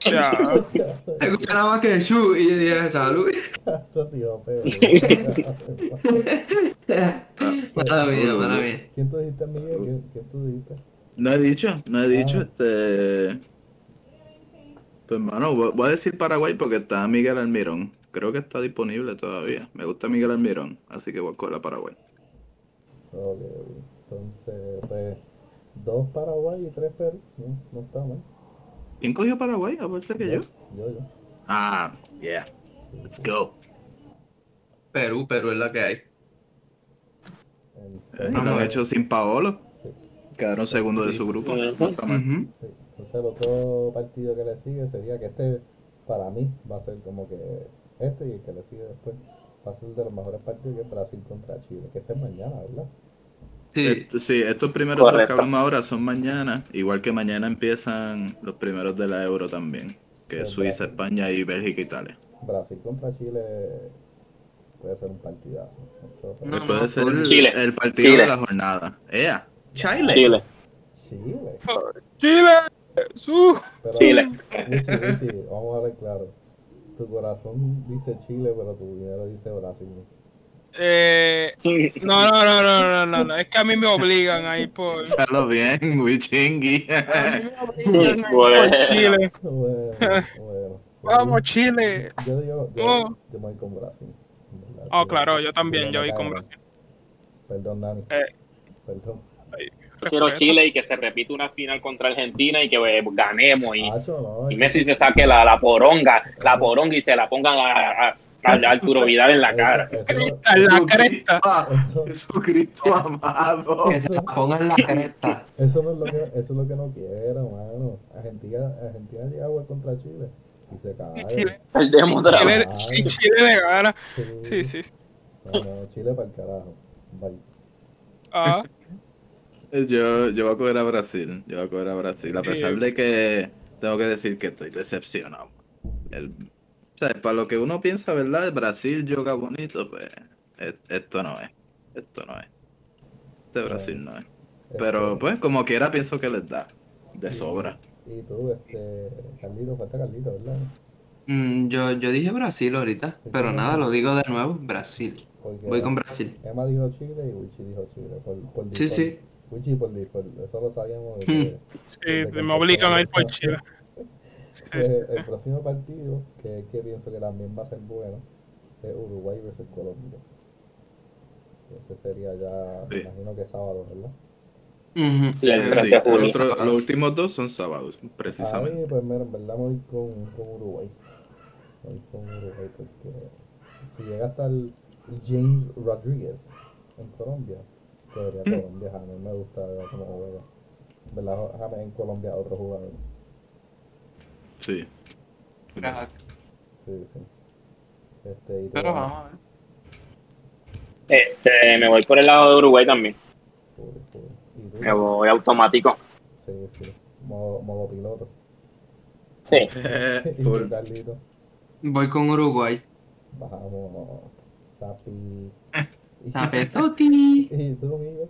[0.00, 0.64] Ya.
[1.18, 3.28] Se escucha nada más que el Shu y yo dije salud.
[7.74, 8.88] Mala mía.
[8.94, 9.78] ¿Quién tú dijiste, Miguel?
[9.78, 10.76] ¿Quién, quién tú dijiste?
[11.16, 12.42] No he dicho, no he dicho, Ah.
[12.42, 13.40] este...
[15.06, 17.92] Pues, hermano, voy a decir Paraguay porque está Miguel Almirón.
[18.10, 19.68] Creo que está disponible todavía.
[19.74, 21.96] Me gusta Miguel Almirón, así que voy a coger a Paraguay.
[23.12, 23.40] Ok,
[24.10, 25.18] entonces, pues,
[25.74, 27.20] dos Paraguay y tres Perú.
[27.36, 28.22] No, no está mal.
[29.00, 30.40] ¿Quién cogió Paraguay aparte que yo?
[30.76, 31.00] Yo, yo.
[31.46, 32.46] Ah, yeah.
[32.92, 33.54] Let's go.
[34.92, 35.96] Perú, Perú es la que hay.
[38.30, 38.62] Lo a han ver.
[38.66, 39.60] hecho sin Paolo.
[40.36, 41.54] Quedaron segundo de su grupo.
[41.54, 45.60] Entonces el otro partido que le sigue sería que este,
[46.06, 47.36] para mí, va a ser como que
[48.00, 49.14] este y el que le sigue después
[49.66, 52.18] va a ser de los mejores partidos que es Brasil contra Chile, que este es
[52.20, 52.84] mañana, ¿verdad?
[53.74, 58.36] Sí, Esto- sí, estos primeros dos que hablamos ahora son mañana, igual que mañana empiezan
[58.42, 59.96] los primeros de la Euro también,
[60.28, 60.90] que es Pues Suiza, Brasil.
[60.90, 62.18] España y Bélgica, Italia.
[62.42, 63.40] Brasil contra Chile
[64.80, 65.78] puede ser un partidazo.
[66.44, 67.52] No, Puede no, ser el, Chile.
[67.56, 68.22] el partido Chile.
[68.22, 68.98] de la jornada.
[69.10, 69.46] ¡Ea!
[69.74, 70.14] ¡Chile!
[70.14, 70.42] Chile.
[71.10, 71.58] Chile.
[72.18, 72.50] Chile.
[73.14, 73.60] Su.
[73.82, 74.28] Pero, Chile.
[74.56, 76.28] Wichi, vamos a ver claro.
[76.96, 79.88] Tu corazón dice Chile, pero tu dinero dice Brasil.
[80.78, 81.52] Eh,
[82.02, 83.36] no, no, no, no, no, no, no.
[83.36, 85.04] Es que a mí me obligan a ir por.
[85.06, 86.86] Salo bien, Wichingui.
[86.90, 87.50] A mí
[87.86, 88.76] me obligan por Bueno.
[88.90, 89.32] Chile.
[89.42, 90.80] Bueno, bueno.
[91.02, 92.08] Vamos, Chile.
[92.26, 93.16] Yo yo, Oh.
[93.32, 94.08] yo me voy con Brasil.
[94.90, 96.30] Oh, claro, yo también, yo voy con.
[96.30, 96.58] Brasil.
[97.48, 98.04] Perdón, Dani.
[98.10, 98.34] Eh.
[98.86, 99.20] Perdón.
[100.10, 100.34] Quiero.
[100.34, 103.90] Chile y que se repita una final contra Argentina y que eh, ganemos y,
[104.50, 108.16] y Messi se saque la, la poronga, la poronga y se la pongan a, a-
[108.46, 109.88] a Arturo Vidal en la cara.
[110.06, 111.40] Eso, eso, la cresta.
[112.06, 113.84] Jesucristo amado.
[113.88, 115.46] Que se la pongan en la cresta.
[115.56, 117.98] eso no es lo que, eso es lo que no quiero, mano.
[118.14, 120.28] Argentina, Argentina llega a contra Chile
[120.74, 121.26] y se Y cae.
[121.34, 121.60] Chile,
[122.14, 123.94] otra Chile, y Chile de gana.
[124.14, 124.22] Sí,
[124.62, 124.90] Sí, sí.
[125.46, 126.74] No, no, Chile para el carajo.
[127.12, 127.38] Bye.
[128.30, 128.62] Ah,
[129.74, 131.42] Yo, yo voy a coger a Brasil.
[131.48, 132.36] Yo voy a coger a Brasil.
[132.36, 133.50] A pesar de que
[133.80, 135.48] tengo que decir que estoy decepcionado.
[136.12, 138.52] El, o sea, para lo que uno piensa, ¿verdad?
[138.52, 140.08] Brasil yoga bonito, pues
[140.88, 141.50] esto no es.
[141.94, 142.46] Esto no es.
[143.46, 144.24] Este Brasil no es.
[144.78, 146.68] Pero Este, pues como quiera pienso que les da.
[147.14, 147.78] De sobra.
[148.06, 149.08] Y tú, este,
[149.40, 150.58] Carlito, falta Carlito, ¿verdad?
[151.26, 155.26] Mm, yo, yo dije Brasil ahorita, pero nada, lo digo de nuevo, Brasil.
[155.42, 156.36] Porque Voy con Brasil.
[156.44, 158.08] Emma dijo Chile y Wichi dijo Chile.
[158.24, 159.18] Por, por Sí, sí.
[159.54, 161.18] Wichi por eso lo sabíamos.
[161.18, 161.20] Hmm.
[161.26, 163.24] desde- sí, desde que me obligan a ir por.
[163.26, 163.58] Chile.
[164.54, 167.80] Sí, Eh, sí, el próximo partido, que es que pienso que también va a ser
[167.80, 168.18] bueno,
[168.84, 170.20] es Uruguay versus Colombia.
[171.80, 173.02] Ese sería ya, me Sí.
[173.02, 174.10] imagino que sábado, ¿verdad?
[175.40, 176.64] Sí, Eh, 13 sí, de julio.
[176.64, 178.78] los últimos dos son sábados, precisamente.
[178.78, 180.88] Ahí, pues mira, en verdad me voy con, con Uruguay.
[181.82, 183.12] Voy con Uruguay porque
[183.96, 184.72] si llega hasta el
[185.26, 186.48] James Rodríguez
[186.98, 187.58] en Colombia,
[188.20, 188.90] debería Colombia.
[188.94, 190.40] A mí me gusta ver cómo juega.
[191.08, 191.50] En ¿Verdad?
[191.58, 192.90] James en Colombia otro jugador.
[194.58, 194.86] Sí.
[196.84, 197.20] Sí, sí.
[198.24, 199.32] Este, y Pero vamos a ver.
[201.08, 203.14] Este, me voy por el lado de Uruguay también.
[203.76, 205.96] Y tú, Me voy automático.
[206.46, 206.92] Sí, sí.
[207.26, 208.28] Modo, modo piloto.
[209.50, 209.58] Sí.
[210.38, 210.62] y Full.
[210.62, 211.16] tú, Carlito,
[211.82, 212.80] Voy con Uruguay.
[213.38, 214.22] bajamos.
[214.80, 215.50] Sapi.
[216.32, 217.48] Tapezotti.
[217.50, 218.28] y tú, Miguel.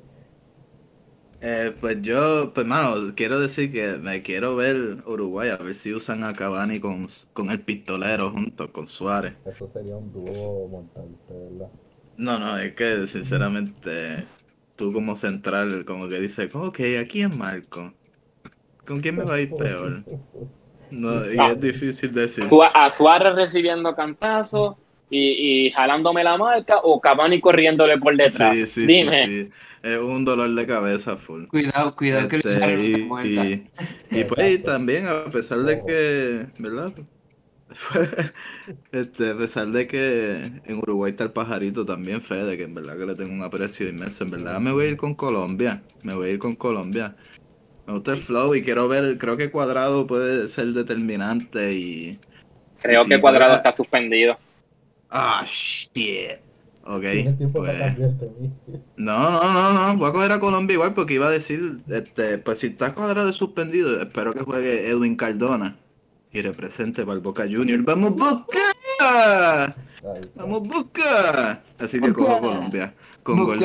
[1.40, 4.76] Eh, pues yo, pues mano, quiero decir que me quiero ver
[5.06, 9.34] Uruguay, a ver si usan a Cavani con, con el pistolero junto con Suárez.
[9.44, 11.68] Eso sería un dúo mortal, de verdad.
[12.16, 14.26] No, no, es que sinceramente
[14.76, 17.92] tú como central como que dices, ok, aquí es Marco.
[18.86, 20.04] ¿Con quién me va a ir peor?
[20.90, 21.48] No, y No.
[21.48, 22.44] es difícil decir.
[22.74, 24.76] A Suárez recibiendo cantazos
[25.10, 28.52] y, y jalándome la marca o Cavani corriéndole por detrás.
[28.54, 29.26] Sí, sí, Dime.
[29.26, 29.50] sí, sí.
[29.82, 31.44] Es un dolor de cabeza full.
[31.46, 33.70] Cuidado, cuidado que Este, Luis Suárez y,
[34.10, 36.92] y, y pues y también a pesar de que, ¿verdad?
[38.92, 42.96] Este, a pesar de que en Uruguay está el pajarito también, Fede, que en verdad
[42.98, 44.24] que le tengo un aprecio inmenso.
[44.24, 45.82] En verdad me voy a ir con Colombia.
[46.02, 47.16] Me voy a ir con Colombia.
[47.86, 52.18] Me gusta el flow y quiero ver, creo que Cuadrado puede ser determinante y...
[52.80, 54.38] Creo Sí, que Cuadrado está suspendido.
[55.10, 56.38] Ah, shit.
[56.86, 57.02] Ok,
[57.36, 57.78] tiempo pues...
[57.78, 57.96] para.
[58.96, 62.38] No, no, no, no, voy a coger a Colombia igual porque iba a decir, este,
[62.38, 65.76] pues si está cuadrado de suspendido, espero que juegue Edwin Cardona
[66.32, 67.82] y represente para el Boca Junior.
[67.82, 69.74] ¡Vamos Boca!
[70.34, 71.62] ¡Vamos Boca!
[71.78, 73.60] Así que cojo a Colombia con gol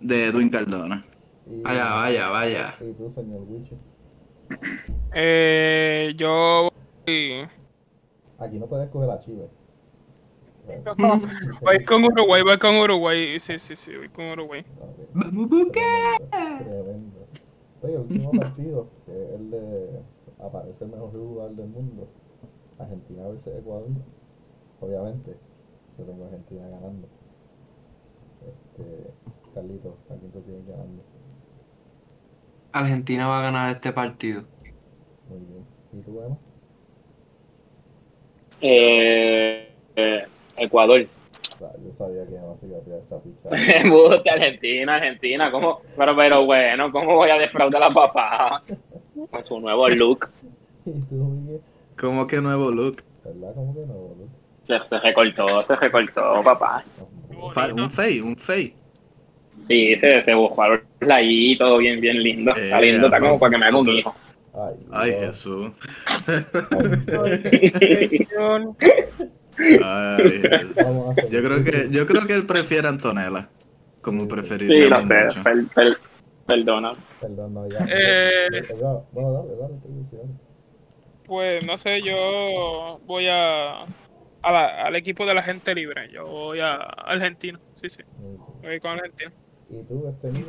[0.00, 1.04] de, Edwin Cardona.
[1.46, 2.74] Y, Vaya, vaya, vaya.
[2.80, 3.76] y tú, señor Wichi.
[5.14, 6.70] Eh, yo
[7.06, 7.48] voy,
[8.38, 9.18] Aquí no puedes coger a
[11.60, 13.38] Voy con Uruguay, voy con Uruguay.
[13.40, 14.64] Sí, sí, sí, voy con Uruguay.
[15.14, 16.16] Vamos, Boca.
[16.30, 17.26] Tremendo.
[17.82, 20.00] Oye, el último partido, que es el de
[20.38, 22.08] aparece el mejor jugador del mundo.
[22.78, 23.88] Argentina versus Ecuador.
[24.80, 25.36] Obviamente,
[25.98, 27.08] yo tengo a Argentina ganando.
[28.46, 29.10] Este,
[29.54, 31.02] Carlito, ¿a quién tú tienes ganando?
[32.72, 34.42] Argentina va a ganar este partido.
[35.28, 35.64] Muy bien.
[35.92, 36.36] ¿Y tú, Emma?
[38.60, 40.26] Eh, eh,
[40.56, 41.06] Ecuador.
[41.82, 43.48] Yo sabía que Emma se iba a tirar esa ficha.
[43.80, 45.50] Embuste, Argentina, Argentina.
[45.50, 45.80] ¿Cómo?
[45.96, 48.62] Pero, pero bueno, ¿cómo voy a defraudar a papá?
[49.30, 50.28] Con su nuevo look.
[50.86, 51.60] ¿Y tú, Miguel?
[51.98, 53.02] ¿Cómo que nuevo look?
[53.24, 53.54] ¿Verdad?
[53.54, 54.26] ¿Cómo que no, boludo?
[54.64, 56.84] Se, se recortó, se recortó, papá.
[57.30, 57.46] No,
[57.84, 58.74] Un fake, un fake.
[59.62, 60.62] Sí, se, se buscó
[61.10, 62.52] ahí, todo bien, bien lindo.
[62.54, 64.14] Está Eh, lindo, está como para que me haga un hijo.
[64.54, 65.12] Ay, Ay.
[65.12, 65.70] Jesús.
[69.58, 70.42] Ay,
[71.30, 73.48] yo creo que, yo creo que él prefiere a Antonella
[74.02, 74.72] como preferido.
[74.72, 75.98] Sí, lo sé, per- per-
[76.46, 76.94] perdona.
[77.20, 77.78] Perdón, no, ya.
[77.88, 78.48] Eh.
[79.12, 79.74] Bueno, dale, dale.
[81.26, 83.86] Pues no sé, yo voy a, a
[84.52, 86.10] la- al equipo de la gente libre.
[86.12, 87.58] Yo voy a Argentina.
[87.80, 88.02] Sí, sí,
[88.62, 89.32] voy con Argentina.
[89.70, 90.44] ¿Y tú, este?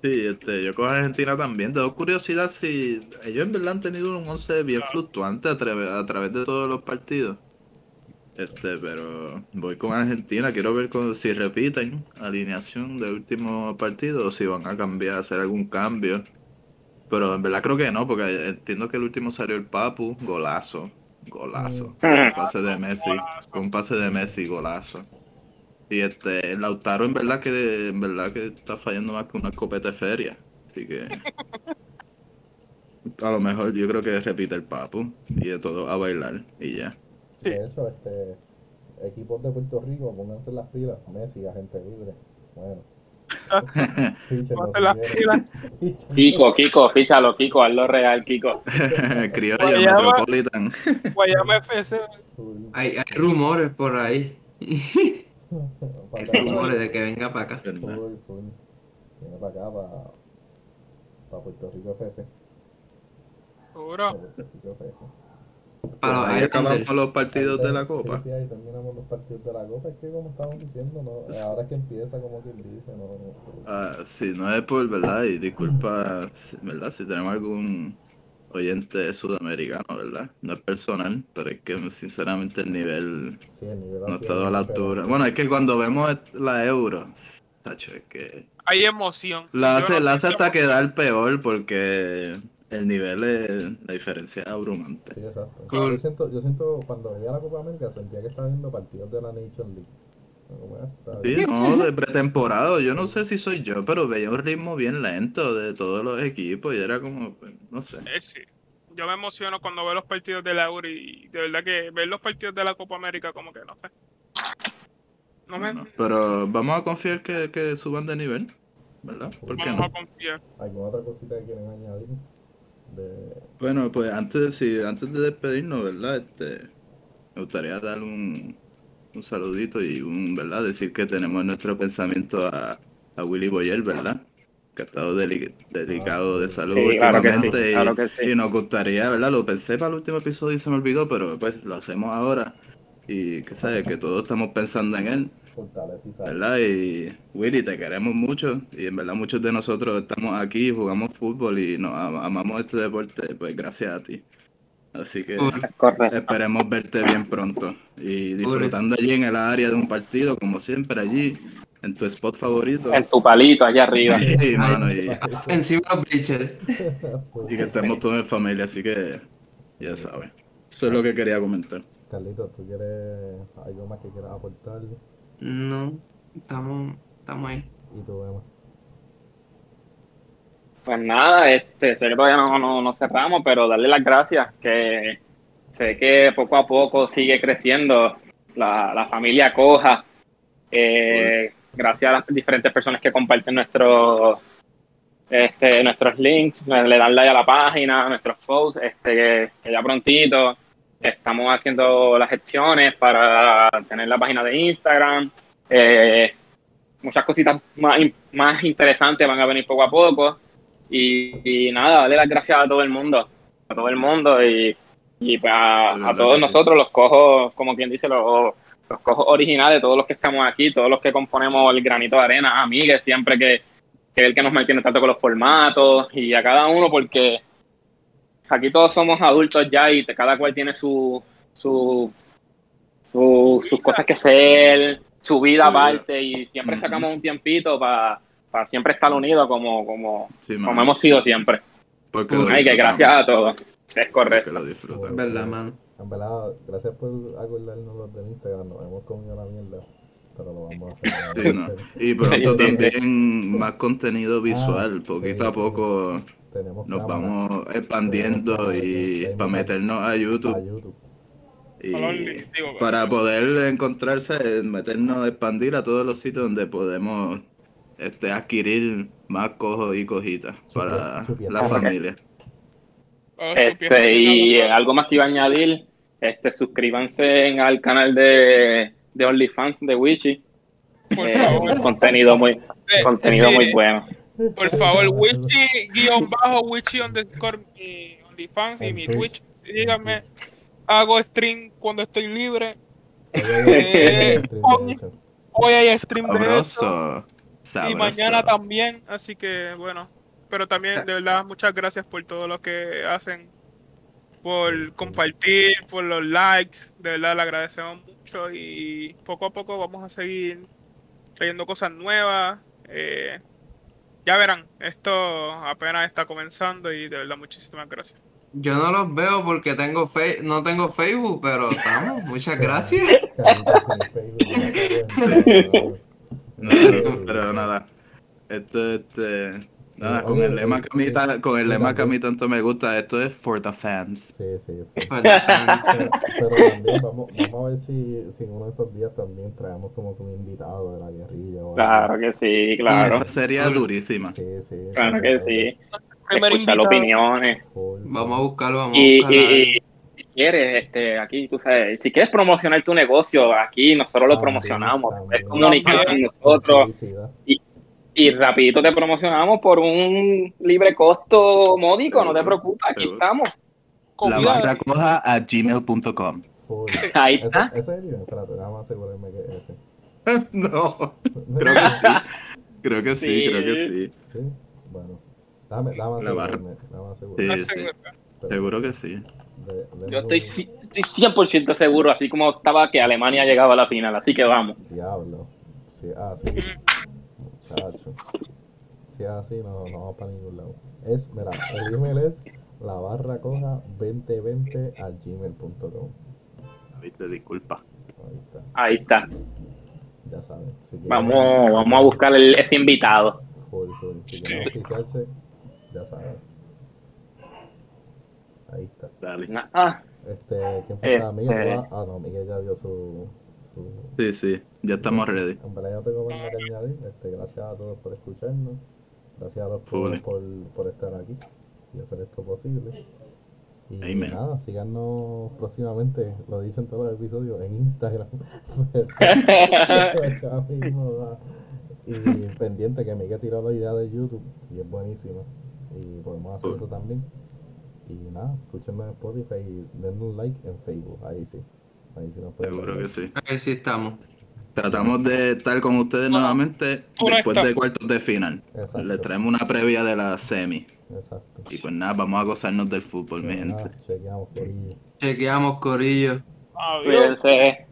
[0.00, 1.72] Sí, este, yo con Argentina también.
[1.72, 6.06] Tengo curiosidad si ellos en verdad han tenido un 11 bien fluctuante a, través a
[6.06, 7.36] través de todos los partidos.
[8.38, 10.52] Este, pero voy con Argentina.
[10.52, 15.40] Quiero ver con- si repiten alineación del último partido o si van a cambiar, hacer
[15.40, 16.24] algún cambio.
[17.08, 20.92] Pero en verdad creo que no, porque entiendo que el último salió el Papu, golazo,
[21.22, 22.00] golazo.
[22.12, 25.10] Un pase de Messi, un pase de Messi, golazo.
[25.90, 29.90] Y este, Lautaro en verdad que en verdad que está fallando más que una escopeta
[29.92, 30.46] de feria.
[30.68, 31.08] Así que
[33.22, 36.76] a lo mejor yo creo que repite el Papu y de todo a bailar y
[36.76, 37.00] ya.
[37.42, 37.50] Sí.
[37.50, 38.36] De hecho, este,
[39.02, 40.98] equipos de Puerto Rico, pónganse las pilas.
[41.08, 42.14] Messi, agente libre.
[42.54, 42.82] Bueno.
[44.28, 45.08] Fíchenlo Ponte
[45.80, 45.94] si.
[46.14, 48.62] Kiko, Kiko, fíchalo, Kiko, hazlo real, Kiko.
[49.32, 50.02] Criollo Guayama.
[50.02, 50.72] Metropolitan.
[51.14, 52.00] Guayama FC.
[52.72, 54.38] Hay, hay rumores por ahí.
[56.12, 57.62] Hay rumores de que venga para acá.
[57.64, 57.80] Viene
[59.40, 59.88] para acá, para,
[61.30, 62.26] para Puerto Rico FC.
[63.72, 64.12] Seguro.
[64.12, 65.27] Para Puerto Rico FC.
[66.00, 68.16] Para los Ahí acabamos los partidos de la Copa.
[68.18, 69.88] Sí, sí, ahí terminamos los partidos de la Copa.
[69.88, 73.64] Es que como estábamos diciendo, no, ahora es que empieza como quien dice, no, no,
[73.66, 76.26] Ah, sí, no es por verdad, y disculpa,
[76.62, 76.90] ¿verdad?
[76.90, 77.96] Si tenemos algún
[78.50, 80.30] oyente sudamericano, ¿verdad?
[80.40, 84.50] No es personal, pero es que sinceramente el nivel sí, el nivel no estado a
[84.50, 85.04] la altura.
[85.04, 87.06] Bueno, es que cuando vemos la euro,
[87.62, 89.46] tacho, es que Hay emoción.
[89.52, 92.36] la hace, no la hace hasta quedar peor porque
[92.70, 95.14] el nivel es, la diferencia es abrumante.
[95.14, 95.66] Sí, exacto.
[95.68, 95.92] Cool.
[95.92, 99.22] Yo siento, yo siento, cuando veía la Copa América, sentía que estaba viendo partidos de
[99.22, 99.88] la Nation League.
[101.06, 104.76] Ah, Sí, no, de pretemporada, yo no sé si soy yo, pero veía un ritmo
[104.76, 107.98] bien lento de todos los equipos y era como, pues, no sé.
[107.98, 108.40] Eh, sí.
[108.96, 112.08] Yo me emociono cuando veo los partidos de la Euro y de verdad que ver
[112.08, 113.88] los partidos de la Copa América como que no sé.
[115.46, 118.48] No me Bueno, pero vamos a confiar que, que suban de nivel,
[119.02, 119.32] ¿verdad?
[119.46, 119.84] ¿Por qué vamos no?
[119.86, 120.42] a confiar.
[120.58, 122.08] ¿Alguna otra cosita que quieren añadir?
[122.90, 123.48] De...
[123.58, 126.18] Bueno, pues antes, sí, antes de despedirnos, ¿verdad?
[126.18, 126.72] Este,
[127.34, 128.62] me gustaría dar un,
[129.14, 130.64] un saludito y un, ¿verdad?
[130.64, 132.82] Decir que tenemos en nuestro pensamiento a,
[133.16, 134.28] a Willy Boyer, ¿verdad?
[134.74, 138.08] Que ha estado deli- delicado de salud Sí, claro que sí, últimamente y- claro que
[138.08, 138.22] sí.
[138.32, 139.30] y, nos gustaría, ¿verdad?
[139.32, 142.58] Lo pensé para el último episodio y se me olvidó, pero pues lo hacemos ahora
[143.06, 145.32] y que sabes que todos estamos pensando en él.
[145.58, 146.24] Fortaleza y salud.
[146.40, 146.56] ¿verdad?
[146.58, 151.58] Y Willy, te queremos mucho y en verdad muchos de nosotros estamos aquí, jugamos fútbol
[151.58, 154.22] y nos am- amamos este deporte, pues gracias a ti.
[154.92, 155.36] Así que
[155.76, 156.16] correcto.
[156.16, 161.00] esperemos verte bien pronto y disfrutando allí en el área de un partido, como siempre,
[161.00, 161.36] allí,
[161.82, 162.92] en tu spot favorito.
[162.94, 164.18] En tu palito, allá arriba.
[164.38, 165.08] Sí, mano, y,
[165.48, 166.52] Encima los bleachers.
[167.48, 169.20] y que estemos todos en familia, así que
[169.78, 170.30] ya sabes.
[170.70, 171.82] Eso es lo que quería comentar.
[172.10, 174.80] Carlitos, ¿tú quieres algo más que quieras aportar?
[175.40, 175.92] No,
[176.36, 177.64] estamos, estamos ahí.
[177.96, 178.42] Y tú, Emma.
[180.84, 185.18] Pues nada, este, sé que todavía no, no, no cerramos, pero darle las gracias, que
[185.70, 188.16] sé que poco a poco sigue creciendo
[188.56, 190.04] la, la familia Coja.
[190.70, 194.38] Eh, gracias a las diferentes personas que comparten nuestros
[195.30, 199.72] este, nuestros links, le dan like a la página, a nuestros posts, este, que, que
[199.72, 200.56] ya prontito
[201.00, 205.30] estamos haciendo las gestiones para tener la página de Instagram.
[205.70, 206.34] Eh,
[207.02, 208.00] muchas cositas más,
[208.32, 210.38] más interesantes van a venir poco a poco.
[210.90, 213.28] Y, y nada, darle las gracias a todo el mundo,
[213.68, 214.74] a todo el mundo y,
[215.20, 218.54] y pues a, a todos nosotros, los cojos, como quien dice, los,
[218.88, 222.22] los cojos originales, todos los que estamos aquí, todos los que componemos el granito de
[222.22, 223.60] arena, amigues, siempre que,
[224.14, 227.42] que el que nos mantiene tanto con los formatos y a cada uno porque
[228.48, 231.22] aquí todos somos adultos ya y te- cada cual tiene su,
[231.52, 232.10] su,
[233.10, 238.20] su- sus cosas que hacer, su vida aparte y siempre sacamos un tiempito para
[238.68, 241.60] siempre estar unidos como, como, Sí, como hemos sido siempre.
[242.10, 243.56] porque Ay, que gracias a todos.
[243.94, 244.50] Es correcto.
[244.50, 245.16] porque lo disfrutamos.
[245.16, 245.72] ¿Verdad, mano?
[245.98, 248.68] En verdad, gracias por acordarnos los del Instagram.
[248.68, 249.78] Nos hemos comido la mierda.
[250.36, 251.42] Pero lo vamos a hacer.
[251.42, 251.68] Sí, no.
[251.96, 256.20] Y pronto también más contenido visual, Ah, poquito sí, a poco
[256.52, 260.94] Tenemos nos cámara vamos expandiendo Tenemos y cámara, para meternos a a YouTube.
[261.80, 261.92] Y
[262.80, 267.40] para poder encontrarse, meternos, expandir a todos los sitios donde podemos
[267.98, 272.16] este, adquirir más cojos y cojitas para la familia.
[273.36, 275.84] oh, Este, y algo más que iba a añadir,
[276.20, 280.42] este, suscríbanse al canal de, de OnlyFans de Wichi.
[281.10, 284.04] Eh, contenido muy, Eh, contenido sí, muy bueno.
[284.54, 289.42] Por favor, Wichi, guion bajo, Wichi underscore mi OnlyFans y mi Twitch.
[289.64, 290.22] Dígame,
[290.86, 292.76] hago stream cuando estoy libre.
[293.34, 295.12] Hoy hay- Eh, stream, de hecho.
[295.52, 297.26] Hoy hay stream de eso.
[297.62, 297.90] Sabroso.
[297.90, 300.08] Y mañana también, así que bueno.
[300.48, 303.50] Pero también, de verdad, muchas gracias por todo lo que hacen
[304.42, 306.78] por compartir, por los likes.
[306.98, 310.62] De verdad, le agradecemos mucho y poco a poco vamos a seguir
[311.34, 312.58] trayendo cosas nuevas.
[312.88, 313.40] Eh,
[314.28, 318.20] ya verán, esto apenas está comenzando y de verdad muchísimas gracias.
[318.52, 322.24] Yo no los veo porque tengo fe no tengo Facebook, pero estamos.
[322.24, 323.08] Muchas gracias.
[326.60, 326.72] No,
[327.24, 327.86] pero nada.
[328.48, 329.60] Esto, este.
[329.98, 332.60] Nada, con el lema que a mí, con el lema que a mí tanto me
[332.60, 334.34] gusta, esto es for the fans.
[334.36, 334.72] Sí, sí.
[334.94, 335.08] sí.
[335.08, 339.14] Pues, Pero, pero también vamos, vamos a ver si, si en uno de estos días
[339.14, 341.62] también traemos como que un invitado de la guerrilla.
[341.62, 341.74] o algo.
[341.74, 343.16] Claro que sí, claro.
[343.16, 344.32] Esa sería durísima.
[344.32, 344.76] Sí, sí.
[344.94, 345.78] Claro que sí.
[346.30, 347.62] Escuchar opiniones.
[347.74, 349.50] Vamos a buscarlo, vamos Y, a buscarlo.
[349.56, 349.80] y- y
[350.16, 354.42] si quieres, este, aquí, tú sabes, si quieres promocionar tu negocio, aquí nosotros lo También,
[354.42, 355.14] promocionamos.
[355.26, 357.30] Puedes comunicar con nosotros Felicidad.
[358.18, 363.48] Y rapidito te promocionamos por un libre costo módico, no te preocupes, aquí estamos.
[364.28, 366.42] La barra coja a gmail.com.
[367.14, 367.66] Ahí ¿Ese, está.
[367.72, 368.20] ese es el email?
[368.22, 370.46] Espérate, déjame asegurarme que es ese.
[370.52, 371.14] no,
[371.56, 372.06] creo que sí.
[372.82, 373.46] Creo que sí, Sí.
[373.48, 374.12] creo que sí.
[374.32, 374.38] Sí,
[374.90, 375.18] bueno.
[375.70, 376.58] Déjame, déjame La barra.
[377.38, 377.86] Sí, sí.
[378.48, 379.22] Seguro que sí.
[379.66, 383.86] de- de- Yo estoy, estoy 100% seguro, así como estaba que Alemania llegaba a la
[383.86, 384.76] final, así que vamos.
[384.90, 385.46] Diablo.
[386.00, 386.50] Sí, ah, sí.
[387.70, 388.14] Muchacho.
[389.16, 390.74] Si es así, no, no vamos para ningún lado.
[391.04, 392.42] Es, mira, el email es
[392.80, 396.08] la barra coja 2020 a gmail.com.
[397.00, 397.82] Viste, disculpa.
[398.26, 399.28] Ahí está, Ahí está.
[400.30, 400.72] ya saben.
[400.84, 403.42] Si quieren- Vamos, vamos a buscar el- ese invitado.
[403.70, 404.16] Full, full.
[404.26, 405.26] Si quieren oficiarse,
[405.92, 406.36] ya saben.
[408.72, 409.08] Ahí está.
[409.20, 409.48] Dale.
[409.72, 410.56] Ah, Este,
[410.86, 411.32] ¿quién falta?
[411.32, 411.88] Miguel, ¿tú Este- vas?
[411.92, 413.26] Ah, no, Miguel ya dio su.
[414.16, 415.58] Sí, sí, ya estamos ready.
[415.64, 416.98] En verdad, yo no tengo más nada que añadir.
[417.06, 418.74] Este, gracias a todos por escucharnos.
[419.38, 421.36] Gracias a los por, por estar aquí
[421.94, 423.06] y hacer esto posible.
[423.90, 424.30] Y Amen.
[424.30, 428.28] nada, síganos próximamente, lo dicen todos los episodios, en Instagram.
[432.06, 432.14] Y
[432.58, 435.42] pendiente que Miguel tiró la idea de YouTube y es buenísima.
[435.94, 436.76] Y podemos hacer Full.
[436.78, 437.22] eso también.
[438.08, 441.18] Y nada, escúchenme en Spotify y denle un like en Facebook.
[441.26, 441.60] Ahí sí.
[442.18, 443.32] Ahí sí nos pueden Seguro que sí.
[443.48, 444.14] Ahí sí estamos.
[444.74, 447.50] Tratamos de estar con ustedes nuevamente Correcto.
[447.52, 448.62] después de cuartos de final.
[448.74, 449.02] Exacto.
[449.02, 450.86] Les traemos una previa de la semi.
[451.10, 451.62] Exacto.
[451.70, 453.90] Y pues nada, vamos a gozarnos del fútbol, mi Pues gente.
[454.06, 454.96] chequeamos ahí.
[455.18, 456.42] Chequeamos, Corillo.
[456.76, 457.04] adiós.
[457.40, 457.87] cuídense.